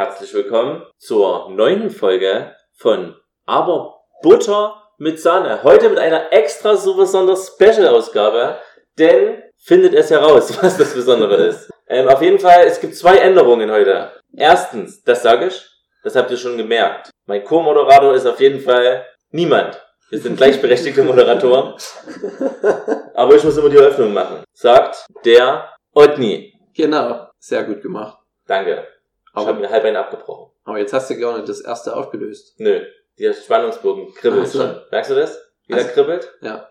[0.00, 5.62] Herzlich willkommen zur neunten Folge von Aber Butter mit Sahne.
[5.62, 8.56] Heute mit einer extra so besonders Special-Ausgabe,
[8.98, 11.68] denn findet es heraus, was das Besondere ist.
[11.86, 14.12] Ähm, auf jeden Fall, es gibt zwei Änderungen heute.
[14.34, 15.66] Erstens, das sage ich,
[16.02, 17.10] das habt ihr schon gemerkt.
[17.26, 19.86] Mein Co-Moderator ist auf jeden Fall niemand.
[20.08, 21.74] Wir sind gleichberechtigte Moderatoren.
[23.12, 24.44] Aber ich muss immer die Eröffnung machen.
[24.54, 26.54] Sagt der Otni.
[26.74, 28.16] Genau, sehr gut gemacht.
[28.46, 28.88] Danke.
[29.32, 30.52] Ich Aber- habe mir halb einen abgebrochen.
[30.64, 32.58] Aber jetzt hast du gar nicht das erste aufgelöst.
[32.58, 32.80] Nö,
[33.18, 34.58] der Spannungsbogen kribbelt Ach so.
[34.60, 34.80] schon.
[34.90, 35.38] Merkst du das?
[35.66, 35.94] Wie der Ach so.
[35.94, 36.32] kribbelt?
[36.42, 36.68] Ja.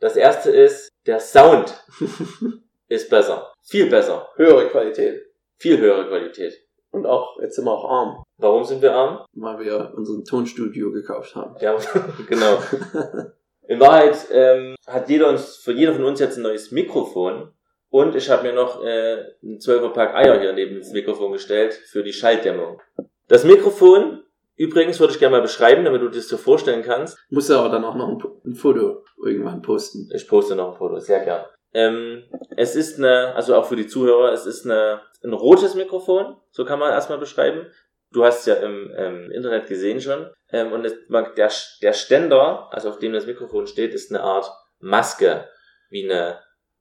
[0.00, 1.74] Das erste ist, der Sound
[2.88, 3.52] ist besser.
[3.62, 4.28] Viel besser.
[4.36, 5.22] Höhere Qualität.
[5.58, 6.54] Viel höhere Qualität.
[6.90, 9.24] Und auch, jetzt sind wir auch arm, Warum sind wir arm?
[9.34, 11.54] weil wir unseren Tonstudio gekauft haben.
[11.60, 11.76] Ja,
[12.28, 12.58] genau.
[13.68, 17.52] In Wahrheit ähm, hat jeder uns, für jeder von uns jetzt ein neues Mikrofon.
[17.90, 21.74] Und ich habe mir noch äh, ein 12er Pack Eier hier neben das Mikrofon gestellt
[21.74, 22.80] für die Schalldämmung.
[23.26, 24.22] Das Mikrofon,
[24.56, 27.18] übrigens, würde ich gerne mal beschreiben, damit du dir das so vorstellen kannst.
[27.30, 30.08] Muss ja aber dann auch noch ein, ein Foto irgendwann posten.
[30.14, 31.44] Ich poste noch ein Foto, sehr gern.
[31.72, 32.24] Ähm,
[32.56, 36.64] es ist eine, also auch für die Zuhörer, es ist eine, ein rotes Mikrofon, so
[36.64, 37.66] kann man erstmal beschreiben.
[38.12, 40.30] Du hast es ja im ähm, Internet gesehen schon.
[40.52, 40.94] Ähm, und es,
[41.36, 41.50] der,
[41.82, 45.48] der Ständer, also auf dem das Mikrofon steht, ist eine Art Maske,
[45.90, 46.40] wie eine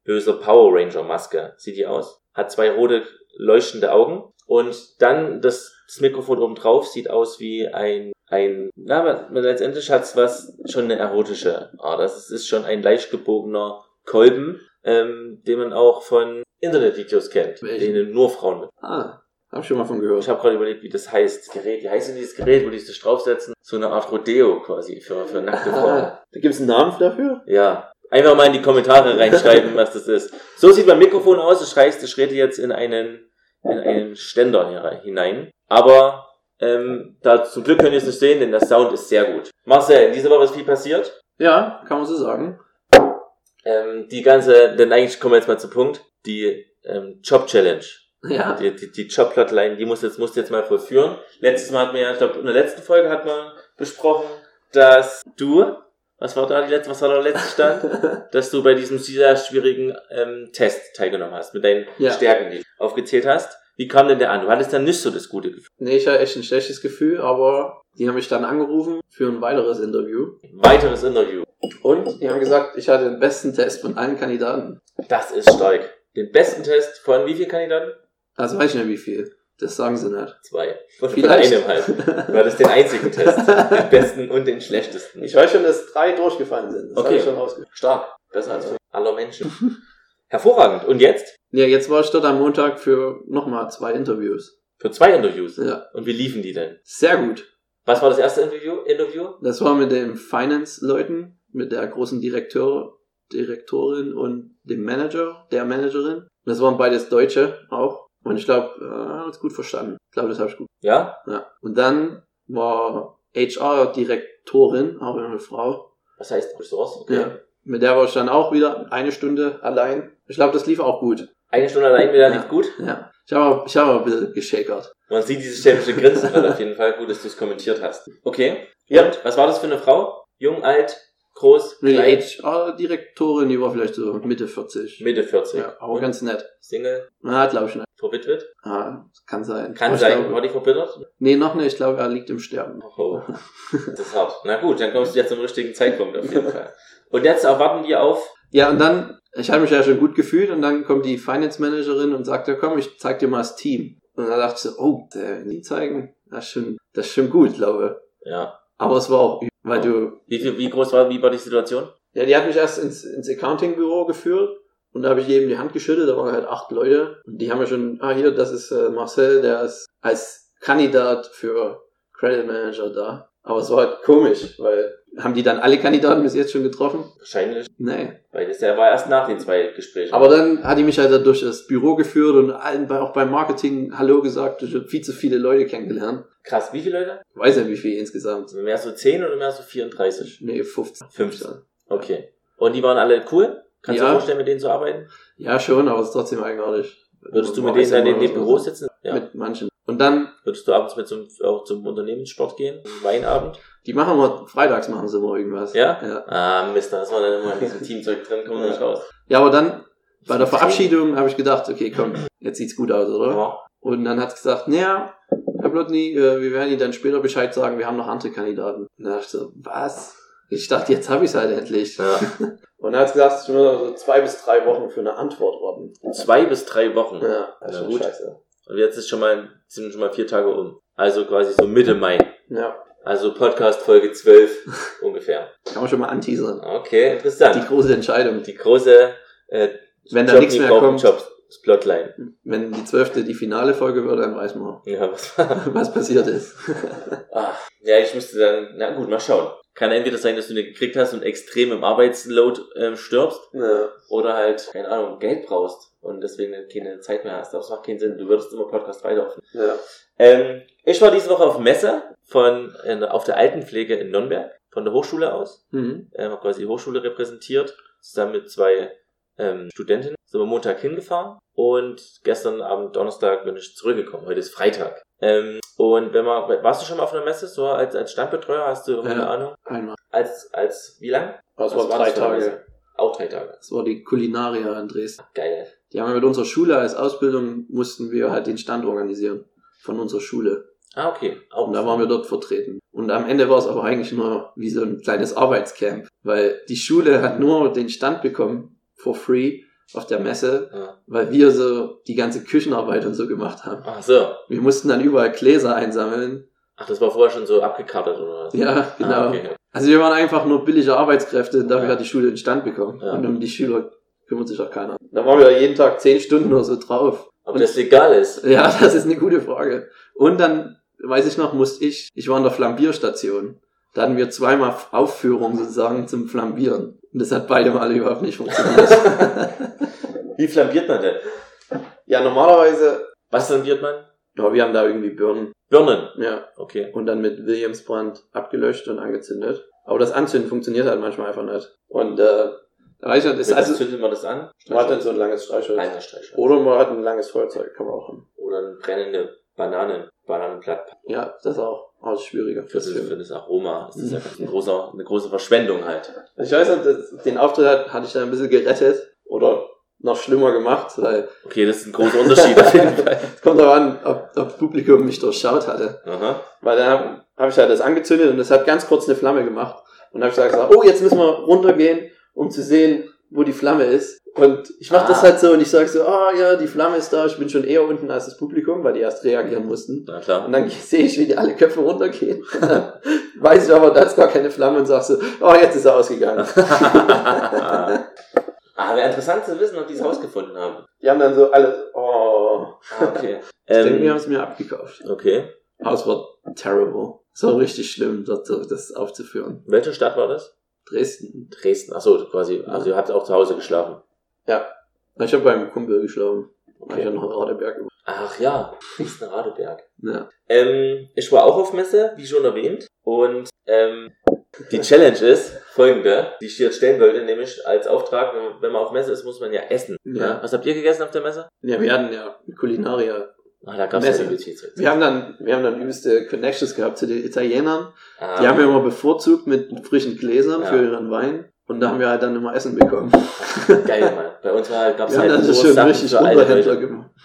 [0.09, 1.53] böse Power Ranger Maske.
[1.57, 2.19] Sieht die aus.
[2.33, 3.03] Hat zwei rote
[3.37, 4.33] leuchtende Augen.
[4.47, 9.91] Und dann das, das Mikrofon oben drauf sieht aus wie ein, ein, na, aber letztendlich
[9.91, 11.99] hat es was, schon eine erotische Art.
[11.99, 17.61] Das ist- ist schon ein leicht gebogener Kolben, ähm, den man auch von Internetvideos kennt,
[17.61, 17.93] Welchen?
[17.93, 18.69] denen nur Frauen mit.
[18.81, 19.21] Ah,
[19.51, 20.23] hab schon mal von gehört.
[20.23, 21.47] Ich habe gerade überlegt, wie das heißt.
[21.47, 23.53] Das Gerät, wie heißt denn dieses Gerät, wo die sich draufsetzen?
[23.61, 25.89] So eine Art Rodeo quasi für, für nackte Frauen.
[25.89, 27.43] Ah, da gibt's einen Namen dafür?
[27.45, 27.88] Ja.
[28.11, 30.33] Einfach mal in die Kommentare reinschreiben, was das ist.
[30.57, 31.61] So sieht mein Mikrofon aus.
[31.61, 33.29] Ich reiß, ich rede jetzt in einen,
[33.63, 35.51] in einen Ständer hinein.
[35.67, 36.27] Aber
[36.59, 39.51] ähm, da zum Glück könnt ihr es nicht sehen, denn der Sound ist sehr gut.
[39.65, 41.21] Marcel, in dieser Woche ist viel passiert.
[41.37, 42.59] Ja, kann man so sagen.
[43.63, 46.03] Ähm, die ganze, denn eigentlich kommen wir jetzt mal zum Punkt.
[46.25, 47.85] Die ähm, Job Challenge.
[48.23, 48.55] Ja.
[48.55, 51.17] Die, die, die Jobplotline, die muss jetzt, musst du jetzt mal vollführen.
[51.39, 54.25] Letztes Mal hat man ja, ich glaube, in der letzten Folge hat man besprochen,
[54.73, 55.77] dass du,
[56.19, 58.23] was war da die letzte, was war der letzte Stand?
[58.33, 62.11] dass du bei diesem sehr schwierigen ähm, Test teilgenommen hast, mit deinen Ja.
[62.11, 63.57] Stärken, die du aufgezählt hast.
[63.77, 64.41] Wie kam denn der an?
[64.41, 65.69] Du hattest dann nicht so das gute Gefühl.
[65.77, 69.41] nee, ich hatte echt ein schlechtes Gefühl, aber die haben mich dann angerufen für ein
[69.41, 70.33] weiteres Interview.
[70.53, 71.43] Weiteres Interview.
[71.81, 74.81] Und die haben gesagt, ich hatte den besten Test von allen Kandidaten.
[75.07, 75.89] Das ist stark.
[76.15, 77.91] Den besten Test von wie vielen Kandidaten?
[78.35, 79.31] Also weiß ich nicht wie viel.
[79.59, 80.35] Das sagen sie nicht.
[80.43, 80.79] Zwei.
[80.99, 81.53] Von Vielleicht.
[81.53, 81.87] einem halt.
[81.87, 83.39] Du hattest den einzigen Test.
[83.47, 85.21] Den besten und den schlechtesten.
[85.23, 86.91] Ich weiß schon, dass drei durchgefallen sind.
[86.91, 87.19] Das Okay.
[87.19, 87.35] schon.
[87.71, 88.15] Stark.
[88.31, 89.51] Besser als aller Menschen.
[90.27, 90.87] Hervorragend.
[90.87, 91.35] Und jetzt?
[91.51, 94.61] Ja, jetzt war ich dort am Montag für nochmal zwei Interviews.
[94.77, 95.57] Für zwei Interviews.
[95.57, 96.77] Ja, Und wie liefen die denn?
[96.83, 97.45] sehr gut.
[97.85, 98.81] Was war das erste Interview?
[98.85, 99.29] Interview?
[99.41, 102.99] Das war mit den Finance-Leuten, mit der großen Direktor,
[103.33, 106.27] Direktorin und dem Manager, der Managerin.
[106.45, 108.07] Das waren beides Deutsche auch.
[108.23, 109.97] Und ich glaube, äh, hat's gut verstanden.
[110.09, 110.67] Ich glaube, das habe ich gut.
[110.81, 111.17] Ja?
[111.27, 111.45] Ja.
[111.61, 115.93] Und dann war HR-Direktorin, auch eine Frau.
[116.17, 116.97] Was heißt Ressource?
[117.01, 117.15] Okay.
[117.21, 117.31] Ja.
[117.63, 120.11] Mit der war ich dann auch wieder eine Stunde allein.
[120.27, 121.27] Ich glaube, das lief auch gut.
[121.49, 122.35] Eine Stunde allein wieder Ja.
[122.35, 122.65] lief gut.
[122.79, 123.11] Ja.
[123.25, 124.91] Ich habe ich hab auch ein bisschen geschäkert.
[125.09, 126.93] Man sieht dieses stämmische Grinsen drin auf jeden Fall.
[126.93, 128.09] Gut, dass du es kommentiert hast.
[128.23, 128.67] Okay.
[128.87, 129.05] Ja.
[129.05, 130.23] Und was war das für eine Frau?
[130.37, 130.97] Jung, alt,
[131.39, 135.01] groß, Die klein, HR-Direktorin, die war vielleicht so Mitte 40.
[135.03, 135.59] Mitte 40.
[135.59, 136.45] Ja, aber Und ganz nett.
[136.59, 137.85] Single, Na, glaube ich nicht.
[137.97, 138.45] verwitwet?
[138.63, 139.73] Ah, kann sein.
[139.73, 140.19] Kann Aber sein.
[140.19, 140.99] glaube- War die verbittert?
[141.19, 141.67] Nee, noch nicht.
[141.67, 142.81] Ich glaube, er liegt im Sterben.
[142.97, 143.21] Oh,
[143.71, 144.33] das ist hart.
[144.45, 146.73] Na gut, dann kommst du jetzt zum richtigen Zeitpunkt auf jeden Fall.
[147.09, 150.49] Und jetzt erwarten wir auf Ja, und dann, ich habe mich ja schon gut gefühlt
[150.51, 153.55] und dann kommt die Finance Managerin und sagt, ja komm, ich zeig dir mal das
[153.55, 153.99] Team.
[154.15, 157.55] Und dann dachte ich so, oh, die zeigen, das ist schon, das ist schon gut,
[157.55, 158.31] glaube ich.
[158.31, 158.59] Ja.
[158.77, 161.89] Aber es war auch, weil du, Wie viel, wie groß war, wie war die Situation?
[162.13, 164.57] ja, die hat mich erst ins, ins Accounting-Büro geführt
[164.91, 167.51] und da habe ich jedem die Hand geschüttelt, da waren halt acht Leute und die
[167.51, 171.81] haben ja schon, ah hier, das ist äh, Marcel, der ist als Kandidat für
[172.13, 173.28] Credit Manager da.
[173.49, 177.03] Aber es war halt komisch, weil haben die dann alle Kandidaten bis jetzt schon getroffen?
[177.17, 177.65] Wahrscheinlich.
[177.79, 178.11] Nee.
[178.31, 180.13] Weil das ja war erst nach den zwei Gesprächen.
[180.13, 183.97] Aber dann hat die mich halt durch das Büro geführt und allen auch beim Marketing
[183.97, 184.61] Hallo gesagt.
[184.61, 186.25] Ich habe viel zu viele Leute kennengelernt.
[186.43, 187.21] Krass, wie viele Leute?
[187.33, 188.53] Ich weiß nicht, wie viel insgesamt.
[188.53, 190.41] Mehr so 10 oder mehr so 34?
[190.41, 191.07] Nee, 15.
[191.09, 191.51] 15.
[191.87, 192.29] Okay.
[192.57, 193.63] Und die waren alle cool?
[193.81, 194.09] Kannst du Ja.
[194.11, 195.09] dir vorstellen, mit denen zu arbeiten?
[195.37, 197.03] Ja, schon, aber es ist trotzdem eigenartig.
[197.21, 198.89] Würdest du mit denen ja dann in dem Büro sitzen?
[199.01, 199.15] Ja.
[199.15, 199.69] Mit manchen.
[199.89, 202.79] Und dann, Würdest du abends mit zum, auch zum Unternehmenssport gehen?
[203.01, 203.59] Weinabend?
[203.85, 205.73] die machen wir, freitags machen sie immer irgendwas.
[205.73, 205.99] Ja?
[206.01, 208.81] Ja, Ah, Mist, da ist man dann immer in diesem Teamzeug drin, kommen wir nicht
[208.81, 208.99] raus.
[209.27, 209.83] ja aber dann,
[210.27, 213.31] bei der Verabschiedung habe ich gedacht, okay, komm, jetzt sieht's gut aus, oder?
[213.31, 213.57] Ja.
[213.79, 215.13] Und dann hat sie gesagt, naja,
[215.63, 218.81] habe Plotny, äh, wir werden Ihnen dann später Bescheid sagen, wir haben noch andere Kandidaten.
[218.81, 220.15] Und dann dachte ich so, was?
[220.49, 221.97] Ich dachte, jetzt habe ich es halt endlich.
[221.97, 222.19] Ja.
[222.77, 225.93] Und er hat gesagt, es nur so zwei bis drei Wochen für eine Antwort warten.
[226.13, 227.19] Zwei bis drei Wochen.
[227.21, 228.03] Ja, das ist schon gut.
[228.03, 228.39] scheiße.
[228.69, 230.79] Und jetzt ist schon mal, sind schon mal vier Tage um.
[230.95, 232.17] Also quasi so Mitte Mai.
[232.49, 235.49] Ja, Also Podcast Folge 12 ungefähr.
[235.65, 236.59] kann man schon mal anteasern.
[236.61, 237.55] Okay, interessant.
[237.55, 238.43] Die große Entscheidung.
[238.43, 239.13] Die große
[239.47, 239.69] äh,
[240.11, 241.25] Wenn da Job nichts mehr kommt, Jobs
[241.63, 242.13] Plotline.
[242.43, 245.33] wenn die zwölfte die finale Folge wird, dann weiß man, Ja, was
[245.73, 246.55] was passiert ist.
[247.31, 249.51] ah, ja, ich müsste dann, na gut, mal schauen.
[249.75, 253.89] Kann entweder sein, dass du eine gekriegt hast und extrem im Arbeitsload ähm, stirbst Ja.
[254.09, 257.53] oder halt, keine Ahnung, Geld brauchst und deswegen keine Zeit mehr hast.
[257.53, 258.17] Das macht keinen Sinn.
[258.17, 259.41] Du würdest immer Podcast weiterlaufen.
[259.53, 259.75] Ja.
[260.17, 264.83] Ähm, ich war diese Woche auf Messe von, äh, auf der Altenpflege in Nürnberg, von
[264.83, 265.65] der Hochschule aus.
[265.71, 266.09] Mhm.
[266.13, 268.91] ähm, habe quasi die Hochschule repräsentiert, zusammen mit zwei
[269.37, 270.15] ähm, Studentinnen.
[270.25, 274.25] Sind wir Montag hingefahren und gestern Abend, Donnerstag, bin ich zurückgekommen.
[274.25, 275.01] Heute ist Freitag.
[275.19, 278.65] Ähm, und wenn man, warst du schon mal auf einer Messe, so als, als Standbetreuer,
[278.65, 279.29] hast du irgendeine Ja.
[279.29, 279.55] Ahnung?
[279.65, 279.95] Einmal.
[280.09, 281.35] Als, als, wie lang?
[281.57, 282.65] Das Was war drei eine Tage.
[282.95, 283.51] Auch drei Tage.
[283.57, 285.21] Das war die Kulinaria in Dresden.
[285.33, 285.67] Geil.
[285.91, 289.43] Die haben wir mit unserer Schule als Ausbildung, mussten wir halt den Stand organisieren.
[289.81, 290.69] Von unserer Schule.
[290.95, 291.41] Ah, okay.
[291.51, 292.79] Auch Und da waren wir dort vertreten.
[292.93, 296.07] Und am Ende war es aber eigentlich nur wie so ein kleines Arbeitscamp.
[296.23, 299.63] Weil die Schule hat nur den Stand bekommen, for free,
[299.93, 300.97] auf der Messe, Ja.
[301.07, 303.83] weil wir so die ganze Küchenarbeit und so gemacht haben.
[303.85, 304.27] Ach so.
[304.47, 306.47] Wir mussten dann überall Gläser einsammeln.
[306.77, 308.53] Ach, das war vorher schon so abgekartet oder was?
[308.53, 309.11] Ja, genau.
[309.11, 309.49] Ah, okay.
[309.71, 311.91] Also wir waren einfach nur billige Arbeitskräfte, dafür Ja.
[311.93, 313.01] hat die Schule den Stand bekommen.
[313.01, 313.13] Ja.
[313.13, 313.91] Und um die Schüler
[314.27, 314.95] kümmert sich auch keiner.
[315.11, 317.29] Da waren wir jeden Tag zehn Stunden oder so drauf.
[317.43, 318.43] Ob das legal ist?
[318.45, 319.89] Ja, das ist eine gute Frage.
[320.15, 323.59] Und dann, weiß ich noch, musste ich, ich war in der Flambierstation.
[323.95, 326.98] Da hatten wir zweimal Aufführung sozusagen zum Flambieren.
[327.11, 328.89] Und das hat beide Male überhaupt nicht funktioniert.
[330.37, 331.15] Wie flambiert man denn?
[332.05, 334.05] ja, normalerweise, Was flambiert man?
[334.37, 335.51] ja, wir haben da irgendwie Birnen.
[335.69, 336.09] Birnen.
[336.17, 336.47] Ja.
[336.57, 336.91] Okay.
[336.93, 339.65] Und dann mit Williamsbrand abgelöscht und angezündet.
[339.85, 341.75] Aber das Anzünden funktioniert halt manchmal einfach nicht.
[341.87, 342.49] Und, äh,
[343.01, 344.51] da weiß ich nicht, ist also, zündet man das an?
[344.69, 345.79] man hat dann so ein langes Streichholz.
[345.79, 346.37] Kleiner Streichholz.
[346.37, 348.29] Oder man hat ein langes Feuerzeug, kann man auch haben.
[348.35, 350.91] Oder eine brennende Bananen, Bananenblatt.
[351.07, 351.88] Ja, das auch.
[352.01, 352.63] Aber das ist schwieriger.
[352.63, 356.13] Für das, für das Aroma ist das ja ganz ein großer, eine große Verschwendung halt.
[356.37, 359.65] Ich weiß nicht, das, den Auftritt hat, hatte ich da ein bisschen gerettet oder
[360.01, 363.19] noch schlimmer gemacht, weil Okay, das ist ein großer Unterschied auf jeden Fall.
[363.35, 366.01] es kommt darauf an, ob, ob das Publikum mich durchschaut hatte.
[366.05, 366.39] Aha.
[366.61, 369.43] Weil dann habe hab ich halt das angezündet und es hat ganz kurz eine Flamme
[369.43, 369.83] gemacht.
[370.11, 373.53] Und dann habe ich gesagt, oh, jetzt müssen wir runtergehen, um zu sehen, wo die
[373.53, 374.19] Flamme ist.
[374.41, 375.23] Und ich mache das Ah.
[375.23, 377.63] halt so und ich sage so, ah ja, die Flamme ist da, ich bin schon
[377.63, 380.05] eher unten als das Publikum, weil die erst reagieren mussten.
[380.07, 380.45] Na klar.
[380.45, 382.43] Und dann sehe ich, wie die alle Köpfe runtergehen.
[383.39, 385.95] Weiß ich aber, da ist gar keine Flamme und sag so, oh, jetzt ist er
[385.95, 386.45] ausgegangen.
[388.75, 390.85] ah, wäre interessant zu wissen, ob die es rausgefunden haben.
[391.01, 392.67] Die haben dann so alle, oh.
[392.99, 393.39] Ah, okay.
[393.65, 395.03] Ich denke, wir haben ähm, es mir abgekauft.
[395.09, 395.49] okay.
[395.81, 396.25] Aber es war
[396.55, 397.19] terrible.
[397.41, 399.63] War richtig schlimm, dort so das aufzuführen.
[399.65, 400.57] Welche Stadt war das?
[400.85, 401.49] Dresden.
[401.49, 401.93] Dresden.
[401.95, 402.63] Ach so, quasi.
[402.65, 404.01] Also ihr habt auch zu Hause geschlafen.
[404.49, 404.67] Ja.
[405.21, 406.49] Ich habe beim Kumpel geschlafen.
[406.79, 407.05] War ich Okay.
[407.05, 407.81] ja noch Radeberg.
[408.05, 409.83] Ach ja, Dresden Radeberg.
[410.01, 410.29] Ja.
[410.47, 412.87] Ähm, ich war auch auf Messe, wie schon erwähnt.
[413.03, 414.11] Und ähm,
[414.71, 418.91] die Challenge ist folgende, die ich dir stellen wollte, nämlich als Auftrag, wenn- man auf
[418.91, 419.97] Messe ist, muss man ja essen.
[420.05, 420.39] Ja.
[420.41, 421.47] Was habt ihr gegessen auf der Messe?
[421.61, 423.29] Ja, wir hatten ja Kulinaria.
[423.65, 424.23] Ah, da gab's Messe.
[424.23, 424.31] ja
[424.75, 427.91] Wir haben dann, wir haben dann übelste Connections gehabt zu den Italienern.
[428.19, 430.67] Ah, Die haben wir immer bevorzugt mit frischen Gläsern Ja.
[430.67, 431.51] für ihren Wein.
[431.67, 433.11] Und da haben wir halt dann immer Essen bekommen.
[433.85, 434.28] geil, Mann.
[434.41, 436.75] Bei uns war, gab's Wir haben halt dann so schön Sachen richtig für Unterhändler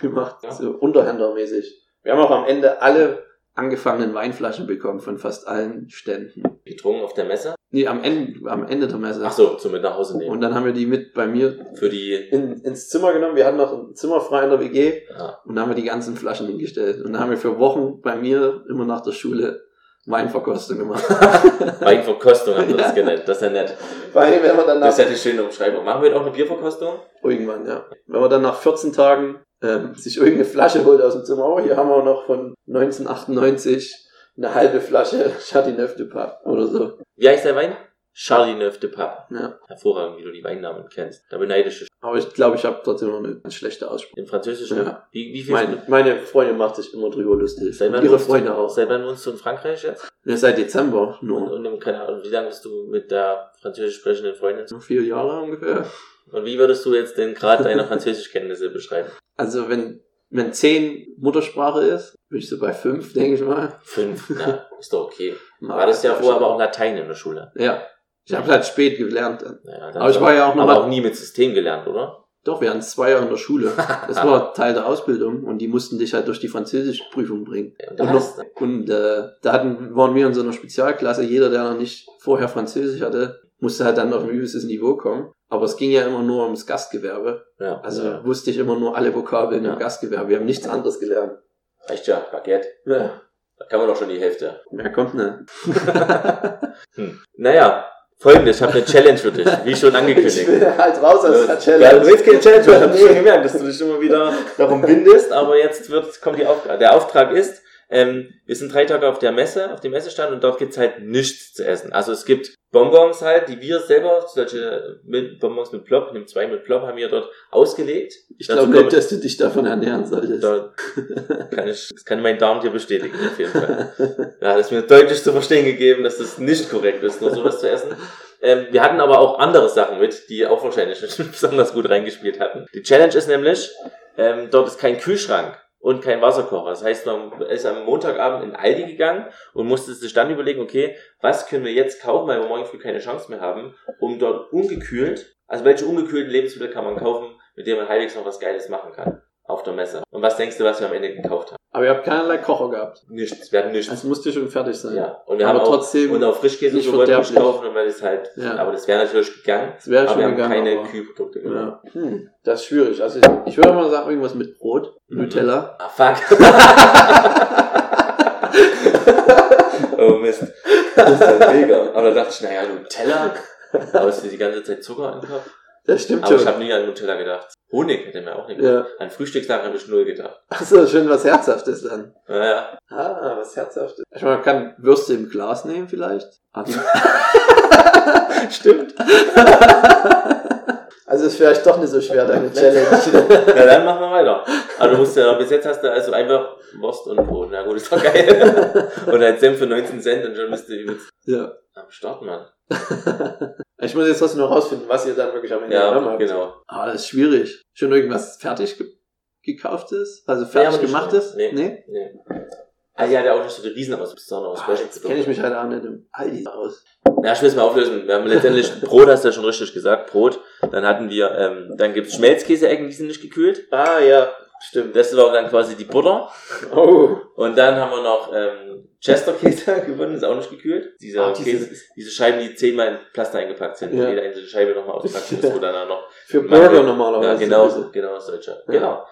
[0.01, 0.37] gemacht.
[0.43, 0.53] Ja.
[0.53, 1.83] So Unterhändlermäßig.
[2.03, 6.43] Wir haben auch am Ende alle angefangenen Weinflaschen bekommen von fast allen Ständen.
[6.65, 7.55] Getrunken auf der Messe.
[7.71, 9.23] Nee, am Ende, am Ende der Messe.
[9.25, 10.31] Ach so, zum mit nach Hause nehmen.
[10.31, 13.37] Und dann haben wir die mit bei mir Für die, in, ins Zimmer genommen.
[13.37, 15.39] Wir hatten noch ein Zimmer frei in der WG ja.
[15.45, 17.05] und da haben wir die ganzen Flaschen hingestellt.
[17.05, 19.64] Und dann haben wir für Wochen bei mir immer nach der Schule
[20.07, 21.05] Weinverkostung gemacht.
[21.81, 23.23] Weinverkostung haben wir das genannt.
[23.27, 23.77] Das ist ja nett.
[24.13, 25.85] Allem, wenn wir dann nach, Das ist ja die schöne Umschreibung.
[25.85, 26.99] Machen wir jetzt auch eine Bierverkostung?
[27.23, 27.85] irgendwann, ja.
[28.07, 31.61] Wenn man dann nach 14 Tagen ähm, sich irgendeine Flasche holt aus dem Zimmer, oh,
[31.61, 36.99] hier haben wir noch von 1998 eine halbe Flasche Chateauneuf de Pape oder so.
[37.17, 37.77] Wie heißt der Wein?
[38.15, 39.35] Charlie Neuf de Pape.
[39.35, 39.59] Ja.
[39.67, 41.25] Hervorragend, wie du die Weinnamen kennst.
[41.31, 41.89] Da beneide ich dich.
[42.01, 44.15] Aber ich glaube, ich habe trotzdem noch eine schlechte Aussprache.
[44.15, 44.79] Den französischen?
[44.79, 45.07] Ja.
[45.11, 45.53] Wie, wie viel?
[45.53, 47.77] Meine, meine Freundin macht sich immer drüber lustig.
[47.77, 48.69] Seit Und wann ihre wohnst du- Freunde auch.
[48.71, 50.09] Seit wann wohnst du in Frankreich jetzt?
[50.25, 51.51] Ja, seit Dezember Und, nur.
[51.51, 54.67] und im, keine Ahnung, wie lange bist du mit der französisch sprechenden Freundin?
[54.69, 55.85] So vier Jahre ungefähr.
[56.31, 59.09] Und wie würdest du jetzt den Grad deiner Französischkenntnisse beschreiben?
[59.37, 63.77] Also wenn, wenn zehn Muttersprache ist, bin ich so bei fünf, denke ich mal.
[63.83, 64.31] Fünf.
[64.31, 65.35] Na, ist doch okay.
[65.61, 67.51] War das ja vorher aber auch Latein in der Schule.
[67.57, 67.83] Ja.
[68.27, 69.59] Ich habe halt spät gelernt dann
[69.97, 72.25] Aber ich war ja auch noch aber auch nie mit System gelernt, oder?
[72.45, 73.73] Doch, wir hatten zwei Jahre in der Schule.
[74.07, 77.75] Das war Teil der Ausbildung und die mussten dich halt durch die Französischprüfung bringen.
[77.81, 81.23] Ja, und noch, und äh, da hatten, waren wir in so einer Spezialklasse.
[81.23, 85.33] Jeder, der noch nicht vorher Französisch hatte, musste halt dann auf ein übelstes Niveau kommen.
[85.49, 87.47] Aber es ging ja immer nur ums Gastgewerbe.
[87.61, 88.25] ja, Also ja.
[88.25, 89.73] wusste ich immer nur alle Vokabeln Ja.
[89.75, 90.29] im Gastgewerbe.
[90.29, 91.39] Wir haben nichts anderes gelernt.
[91.89, 92.69] reicht ja, Baguette.
[92.85, 93.23] Ja.
[93.57, 94.61] Da kann man doch schon die Hälfte.
[94.71, 95.47] Mehr kommt ne.
[96.97, 97.21] Hm.
[97.37, 97.87] Naja,
[98.19, 100.49] folgendes, ich habe eine Challenge für dich, wie schon angekündigt.
[100.79, 103.65] halt raus aus der Ja, du willst keine Challenge, ich habe schon gemerkt, dass du
[103.65, 106.79] dich immer wieder darum bindest, aber jetzt wird, kommt die Aufgabe.
[106.79, 110.43] Der Auftrag ist, ähm, wir sind drei Tage auf der Messe, auf dem Messestand und
[110.43, 111.93] dort gibt's halt nichts zu essen.
[111.93, 115.01] Also es gibt Bonbons halt, die wir selber, solche
[115.41, 118.15] Bonbons mit Plop, nimm zwei mit Plop, haben wir dort ausgelegt.
[118.37, 120.43] Ich glaube nicht, dass du dich davon ernähren solltest.
[120.43, 120.73] Da
[121.55, 123.93] kann ich, das kann mein Darm dir bestätigen, auf jeden Fall.
[124.41, 127.61] Ja, das ist mir deutlich zu verstehen gegeben, dass das nicht korrekt ist, nur sowas
[127.61, 127.95] zu essen.
[128.43, 132.41] Ähm, wir hatten aber auch andere Sachen mit, die auch wahrscheinlich nicht besonders gut reingespielt
[132.41, 132.67] hatten.
[132.75, 133.71] Die Challenge ist nämlich,
[134.19, 136.71] ähm, dort ist kein Kühlschrank und kein Wasserkocher.
[136.71, 140.97] Das heißt, man ist am Montagabend in Aldi gegangen und musste sich dann überlegen, okay,
[141.21, 144.51] was können wir jetzt kaufen, weil wir morgen früh keine Chance mehr haben, um dort
[144.51, 148.71] ungekühlt, also welche ungekühlten Lebensmittel kann man kaufen, mit denen man halbwegs noch was Geiles
[148.71, 150.03] machen kann auf der Messe.
[150.11, 151.59] Und was denkst du, was wir am Ende gekauft haben?
[151.71, 153.03] Aber ihr habt keinerlei Kocher gehabt.
[153.11, 153.93] Nichts, wir hatten nichts.
[153.93, 154.97] Es musste schon fertig sein.
[154.97, 157.75] ja, und wir aber haben auch, trotzdem und auch Frischkäse nicht wollten wir kaufen, und
[157.75, 158.57] weil das halt, Ja.
[158.57, 159.73] aber das wäre natürlich gegangen.
[159.75, 160.53] Das wäre Aber schon wir haben gegangen.
[160.65, 161.77] keine aber, Kühlprodukte genommen.
[161.85, 161.93] ja.
[161.93, 163.03] hm, das ist schwierig.
[163.03, 164.97] Also ich, ich würde mal sagen, irgendwas mit Brot.
[165.15, 165.77] Nutella.
[165.79, 166.17] Ah, fuck.
[169.99, 170.43] oh Mist.
[170.97, 171.81] Das ist ja mega.
[171.95, 173.33] Aber da dachte ich, naja, Nutella.
[173.93, 175.51] Aber ist die ganze Zeit Zucker im Kopf?
[175.87, 176.49] Das stimmt Aber ich schon.
[176.49, 177.49] habe nie an Nutella gedacht.
[177.71, 178.87] Honig hätte mir auch nicht Ja.
[178.99, 180.41] An Frühstückssachen habe ich null gedacht.
[180.49, 182.15] Achso, schön was Herzhaftes dann.
[182.27, 182.79] Naja.
[182.89, 184.03] Ah, was Herzhaftes.
[184.15, 186.29] Ich meine, man kann Würste im Glas nehmen vielleicht.
[188.51, 188.95] Stimmt.
[191.07, 192.87] Also ist vielleicht doch nicht so schwer, deine Challenge.
[193.57, 194.45] Na dann machen wir weiter.
[194.79, 197.49] Aber du musst ja, bis jetzt hast du also einfach Wurst und Brot.
[197.53, 198.89] Na gut, ist doch geil.
[199.07, 201.53] und halt Senf für 19 Cent und schon bist du übelst ja.
[201.75, 202.47] am Start, Mann.
[203.79, 206.19] Ich muss jetzt trotzdem noch rausfinden, was ihr dann wirklich am Ende genommen Ja, habt.
[206.19, 206.55] genau.
[206.69, 207.61] Ah, das ist schwierig.
[207.75, 208.87] Schon irgendwas fertig ge
[209.43, 210.27] gekauft ist?
[210.27, 211.19] Also Nee, fertig aber nicht gemacht schon.
[211.19, 211.37] ist?
[211.37, 211.53] Nee.
[211.53, 211.85] Nee?
[212.97, 213.05] Nee.
[213.05, 215.27] Ah, ja, der auch nicht so die Riesen, aber so besonders Ah, jetzt kenne ich
[215.27, 216.85] mich halt auch nicht im Aldi aus.
[217.25, 218.07] Ja, ich will es mal auflösen.
[218.07, 220.39] Wir haben letztendlich Brot, hast du ja schon richtig gesagt, Brot.
[220.71, 223.67] Dann hatten wir, ähm, dann gibt's Schmelzkäse-Ecken, die sind nicht gekühlt.
[223.73, 224.95] Ah, ja, stimmt.
[224.95, 226.31] Das war dann quasi die Butter.
[226.75, 227.17] Oh.
[227.37, 230.95] Und dann haben wir noch ähm, Chester-Käse gewonnen, ist auch nicht gekühlt.
[231.01, 234.09] Dieser Ah, Käse, dieses, diese Scheiben, die zehnmal in Plaster eingepackt sind, Ja.
[234.09, 237.29] jede einzelne Scheibe nochmal auspacken muss, wo dann noch für Burger normalerweise.
[237.33, 237.91] Ja, genau, sowieso.
[237.91, 238.51] genau, das Deutsche.
[238.69, 238.73] Ja.
[238.73, 239.05] Genau.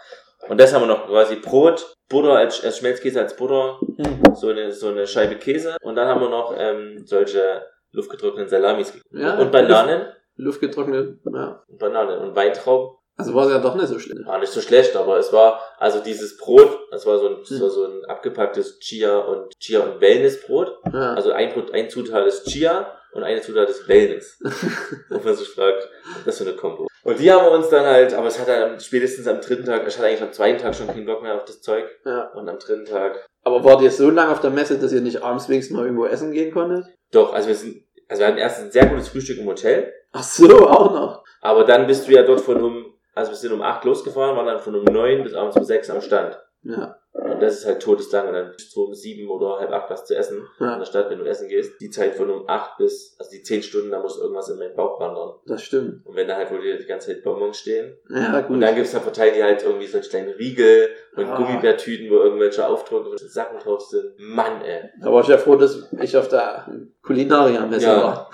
[0.49, 4.35] Und das haben wir noch quasi Brot, Butter als, als Schmelzkäse als Butter, Hm.
[4.35, 5.77] so eine, so eine Scheibe Käse.
[5.83, 8.93] Und dann haben wir noch ähm, solche luftgetrockneten Salamis.
[9.13, 10.07] Ja, und Bananen.
[10.37, 11.63] Luftgetrocknet, ja.
[11.69, 12.19] Und Bananen.
[12.19, 12.97] Und Weintrauben.
[13.17, 14.25] Also war es ja doch nicht so schlimm.
[14.27, 17.61] War nicht so schlecht, aber es war, also dieses Brot, das war so ein, Hm.
[17.61, 20.79] war so ein abgepacktes Chia und Chia und Wellnessbrot.
[20.93, 21.15] Ja.
[21.15, 24.41] Also ein, Brot- ein Zutat ist Chia und eine Zutat ist Wellness.
[25.11, 25.89] Wo man sich fragt,
[26.25, 26.89] das ist so eine Kombo.
[27.05, 29.87] Und die haben wir uns dann halt, aber es hat dann spätestens am dritten Tag,
[29.87, 31.85] ich hatte eigentlich am zweiten Tag schon keinen Bock mehr auf das Zeug.
[32.05, 32.31] ja.
[32.35, 35.23] Und am dritten Tag, Aber wart ihr so lange auf der Messe, dass ihr nicht
[35.23, 36.87] abends wenigstens mal irgendwo essen gehen konntet?
[37.11, 40.23] doch, also wir sind, also wir hatten erst ein sehr gutes Frühstück im Hotel, Ach
[40.23, 41.25] so, auch noch.
[41.41, 44.47] aber dann bist du ja dort von um, also wir sind um acht losgefahren, waren
[44.47, 46.39] dann von um neun bis abends um sechs am Stand.
[46.63, 46.97] Ja.
[47.15, 48.29] Und das ist halt todeslang.
[48.29, 50.85] Und dann bist du um sieben oder halb acht was zu essen in ja, der
[50.87, 51.79] Stadt, wenn du essen gehst.
[51.81, 54.75] Die Zeit von um acht bis, also die zehn Stunden, da muss irgendwas in meinen
[54.75, 55.35] Bauch wandern.
[55.47, 56.07] das stimmt.
[56.07, 57.99] Und wenn da halt wohl die ganze Zeit Bonbons stehen.
[58.09, 58.63] Ja, Und gut.
[58.63, 61.37] dann gibt's da verteilen die halt irgendwie solche kleine Riegel und Ah.
[61.37, 64.15] Gummibärtüten, wo irgendwelche Aufdrucke und Sachen drauf sind.
[64.19, 64.89] Mann, ey.
[65.03, 66.67] Da war ich ja froh, dass ich auf der
[67.03, 68.03] Kulinaria-Messe Ja.
[68.03, 68.31] war.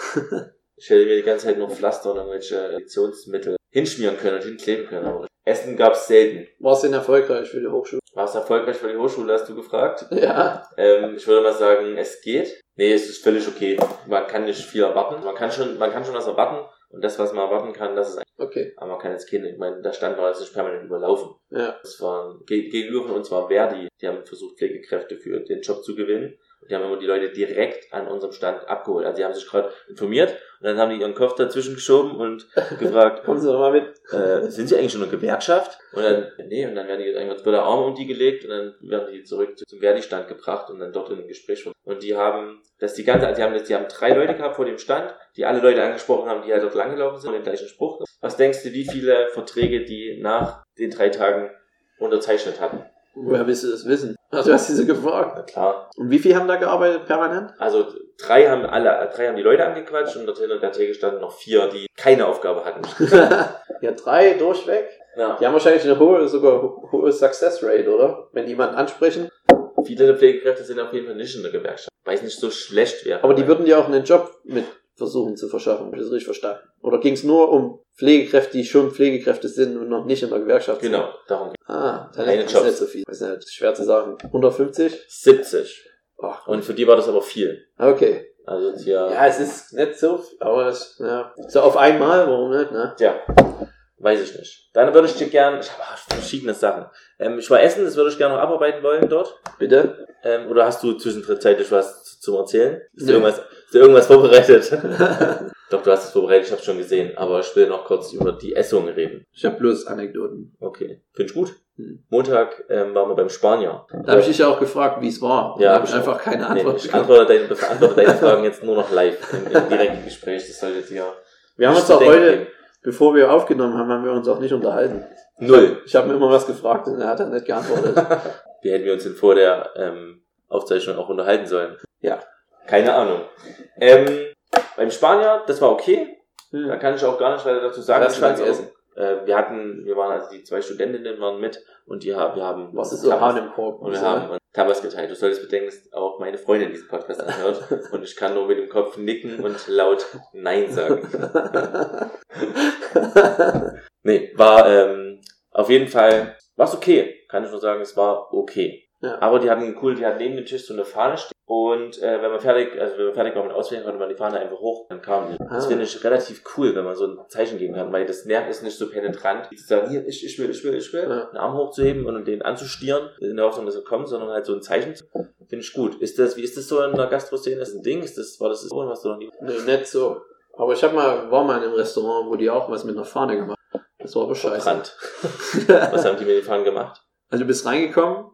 [0.76, 4.86] Ich hätte mir die ganze Zeit noch Pflaster und irgendwelche Injektionsmittel hinschmieren können und hinkleben
[4.86, 5.06] können.
[5.06, 6.46] Aber Essen gab's selten.
[6.60, 7.97] War es denn erfolgreich für die Hochschule?
[8.14, 10.06] War es erfolgreich für die Hochschule, hast du gefragt?
[10.10, 10.66] Ja.
[10.76, 12.60] Ähm, ich würde mal sagen, es geht.
[12.76, 13.78] Nee, es ist völlig okay.
[14.06, 15.22] Man kann nicht viel erwarten.
[15.24, 16.66] Man kann schon, man kann schon was erwarten.
[16.90, 18.72] Und das, was man erwarten kann, das ist Okay.
[18.76, 21.34] aber man kann jetzt keine, ich meine, da stand war jetzt nicht permanent überlaufen.
[21.50, 21.76] Ja.
[21.82, 23.88] Das waren, ge- gegenüber von uns war Verdi.
[24.00, 26.38] Die haben versucht, Pflegekräfte für den Job zu gewinnen.
[26.60, 29.06] Und die haben immer die Leute direkt an unserem Stand abgeholt.
[29.06, 32.46] Also die haben sich gerade informiert und dann haben die ihren Kopf dazwischen geschoben und
[32.78, 33.94] gefragt, Kommen Sie doch mal mit.
[34.12, 35.78] äh, sind Sie eigentlich schon eine Gewerkschaft?
[35.92, 38.50] Und dann, nee, und dann werden die einfach wird der Arm um die gelegt und
[38.50, 41.64] dann werden die zurück zum Verdi-Stand gebracht und dann dort in ein Gespräch.
[41.84, 44.56] Und die haben, das die ganze, also die haben das, die haben drei Leute gehabt
[44.56, 47.44] vor dem Stand, die alle Leute angesprochen haben, die halt dort langgelaufen sind, und den
[47.44, 48.04] gleichen Spruch.
[48.20, 51.50] Was denkst du, wie viele Verträge die nach den drei Tagen
[51.98, 52.84] unterzeichnet hatten?
[53.14, 54.17] Woher willst du das wissen?
[54.30, 55.32] Ach, du hast diese gefragt.
[55.36, 55.90] Na klar.
[55.96, 57.52] Und wie viel haben da gearbeitet permanent?
[57.58, 57.86] Also
[58.18, 61.32] drei haben alle, drei haben die Leute angequatscht und dort hinter der Theke standen noch
[61.32, 62.82] vier, die keine Aufgabe hatten.
[63.80, 64.88] ja, drei durchweg.
[65.16, 65.36] Ja.
[65.40, 68.28] Die haben wahrscheinlich eine hohe, sogar hohe Success Rate, oder?
[68.32, 69.30] Wenn die jemanden ansprechen.
[69.84, 72.50] Viele der Pflegekräfte sind auf jeden Fall nicht in der Gewerkschaft, weil es nicht so
[72.50, 73.22] schlecht wäre.
[73.22, 74.64] Aber die würden dir auch einen Job mit
[74.98, 75.86] versuchen zu verschaffen.
[75.86, 76.60] Hab ich das richtig verstanden?
[76.82, 80.40] Oder ging es nur um Pflegekräfte, die schon Pflegekräfte sind und noch nicht in der
[80.40, 80.92] Gewerkschaft sind?
[80.92, 81.64] Genau, darum geht's.
[81.66, 82.66] Ah, Keine Talent ist Jobs.
[82.66, 83.02] nicht so viel.
[83.08, 84.18] Weiß nicht, schwer zu sagen.
[84.24, 84.92] 150?
[85.08, 85.84] 70.
[86.22, 87.64] Ach, Und für die war das aber viel.
[87.78, 88.26] okay.
[88.44, 91.34] Also hier, Ja, es ist nicht so, viel, aber es, ja.
[91.48, 92.94] So auf einmal, warum nicht, ne?
[92.98, 93.20] ja,
[94.00, 94.70] weiß ich nicht.
[94.74, 96.86] Dann würde ich dir gern, ich habe verschiedene Sachen.
[97.18, 99.34] Ähm, ich war essen, das würde ich gerne noch abarbeiten wollen dort.
[99.58, 100.06] Bitte?
[100.22, 102.80] Ähm, oder hast du zwischenzeitlich was zu- zum Erzählen?
[102.94, 103.12] Ist Nee.
[103.12, 104.72] irgendwas, ist dir irgendwas vorbereitet?
[105.70, 107.16] Doch, du hast es vorbereitet, ich habe schon gesehen.
[107.18, 109.24] Aber ich will noch kurz über die Essung reden.
[109.32, 110.56] Ich habe bloß Anekdoten.
[110.60, 111.52] Okay, finde ich gut.
[111.76, 112.04] Hm.
[112.08, 113.84] Montag ähm, waren wir beim Spanier.
[114.04, 115.56] Da habe ich dich ja auch gefragt, wie es war.
[115.60, 117.02] Ja, da hab habe ich ich einfach keine Nee, Antwort ich bekommen.
[117.02, 120.46] antworte deine, beantworte deine Fragen jetzt nur noch live im, im direkten Gespräch.
[120.46, 121.04] Das sollte dir
[121.56, 122.46] Wir haben uns auch heute, geben.
[122.82, 125.04] Bevor wir aufgenommen haben, haben wir uns auch nicht unterhalten.
[125.38, 125.82] Null.
[125.86, 127.96] Ich habe mir immer was gefragt und er hat dann nicht geantwortet.
[128.62, 131.76] Wie hätten wir uns denn vor der ähm, Aufzeichnung auch unterhalten sollen?
[132.00, 132.18] Ja.
[132.66, 133.20] Keine Ahnung.
[133.80, 134.26] Ähm,
[134.76, 136.16] beim Spanier, das war okay.
[136.50, 136.78] Da Hm.
[136.78, 138.04] kann ich auch gar nicht weiter dazu sagen.
[138.04, 141.64] Was Ich du auch- Äh, wir hatten, wir waren also die zwei Studentinnen waren mit
[141.86, 143.80] und die haben, wir haben Was ist so Hahn im Korb?
[143.80, 145.08] und wir haben uns Tabas geteilt.
[145.08, 147.62] Du solltest bedenken, dass auch meine Freundin diesen Podcast anhört
[147.92, 151.08] und ich kann nur mit dem Kopf nicken und laut Nein sagen.
[154.04, 157.26] Nee, war ähm, auf jeden Fall, war's okay.
[157.28, 158.87] Kann ich nur sagen, es war okay.
[159.00, 159.20] Ja.
[159.20, 161.32] Aber die hatten cool, die hatten neben dem Tisch so eine Fahne stehen.
[161.46, 164.16] Und äh, wenn man fertig, also wenn man fertig war mit Auswählen, konnte man die
[164.16, 165.38] Fahne einfach hoch, dann kam die.
[165.38, 165.68] Das Ah.
[165.68, 168.62] finde ich relativ cool, wenn man so ein Zeichen geben kann, weil das Nerv ist
[168.62, 171.28] nicht so penetrant, wie zu sagen, hier, ich, ich will, ich will, ich will, Ja.
[171.28, 174.54] einen Arm hochzuheben und den anzustieren, in der Hoffnung, dass er kommt, sondern halt so
[174.54, 175.04] ein Zeichen zu
[175.48, 175.94] finde ich gut.
[176.02, 177.62] Ist das, wie ist das so in der Gastro-Szene?
[177.62, 178.02] Ist das ein Ding?
[178.02, 180.20] Ist das, war das so, was du noch nie nee, nicht so.
[180.54, 183.04] Aber ich hab mal, war mal in einem Restaurant, wo die auch was mit einer
[183.06, 183.84] Fahne gemacht haben.
[183.98, 184.82] Das war aber scheiße.
[185.68, 187.02] Was haben die mit den Fahnen gemacht?
[187.30, 188.26] Also du bist reingekommen,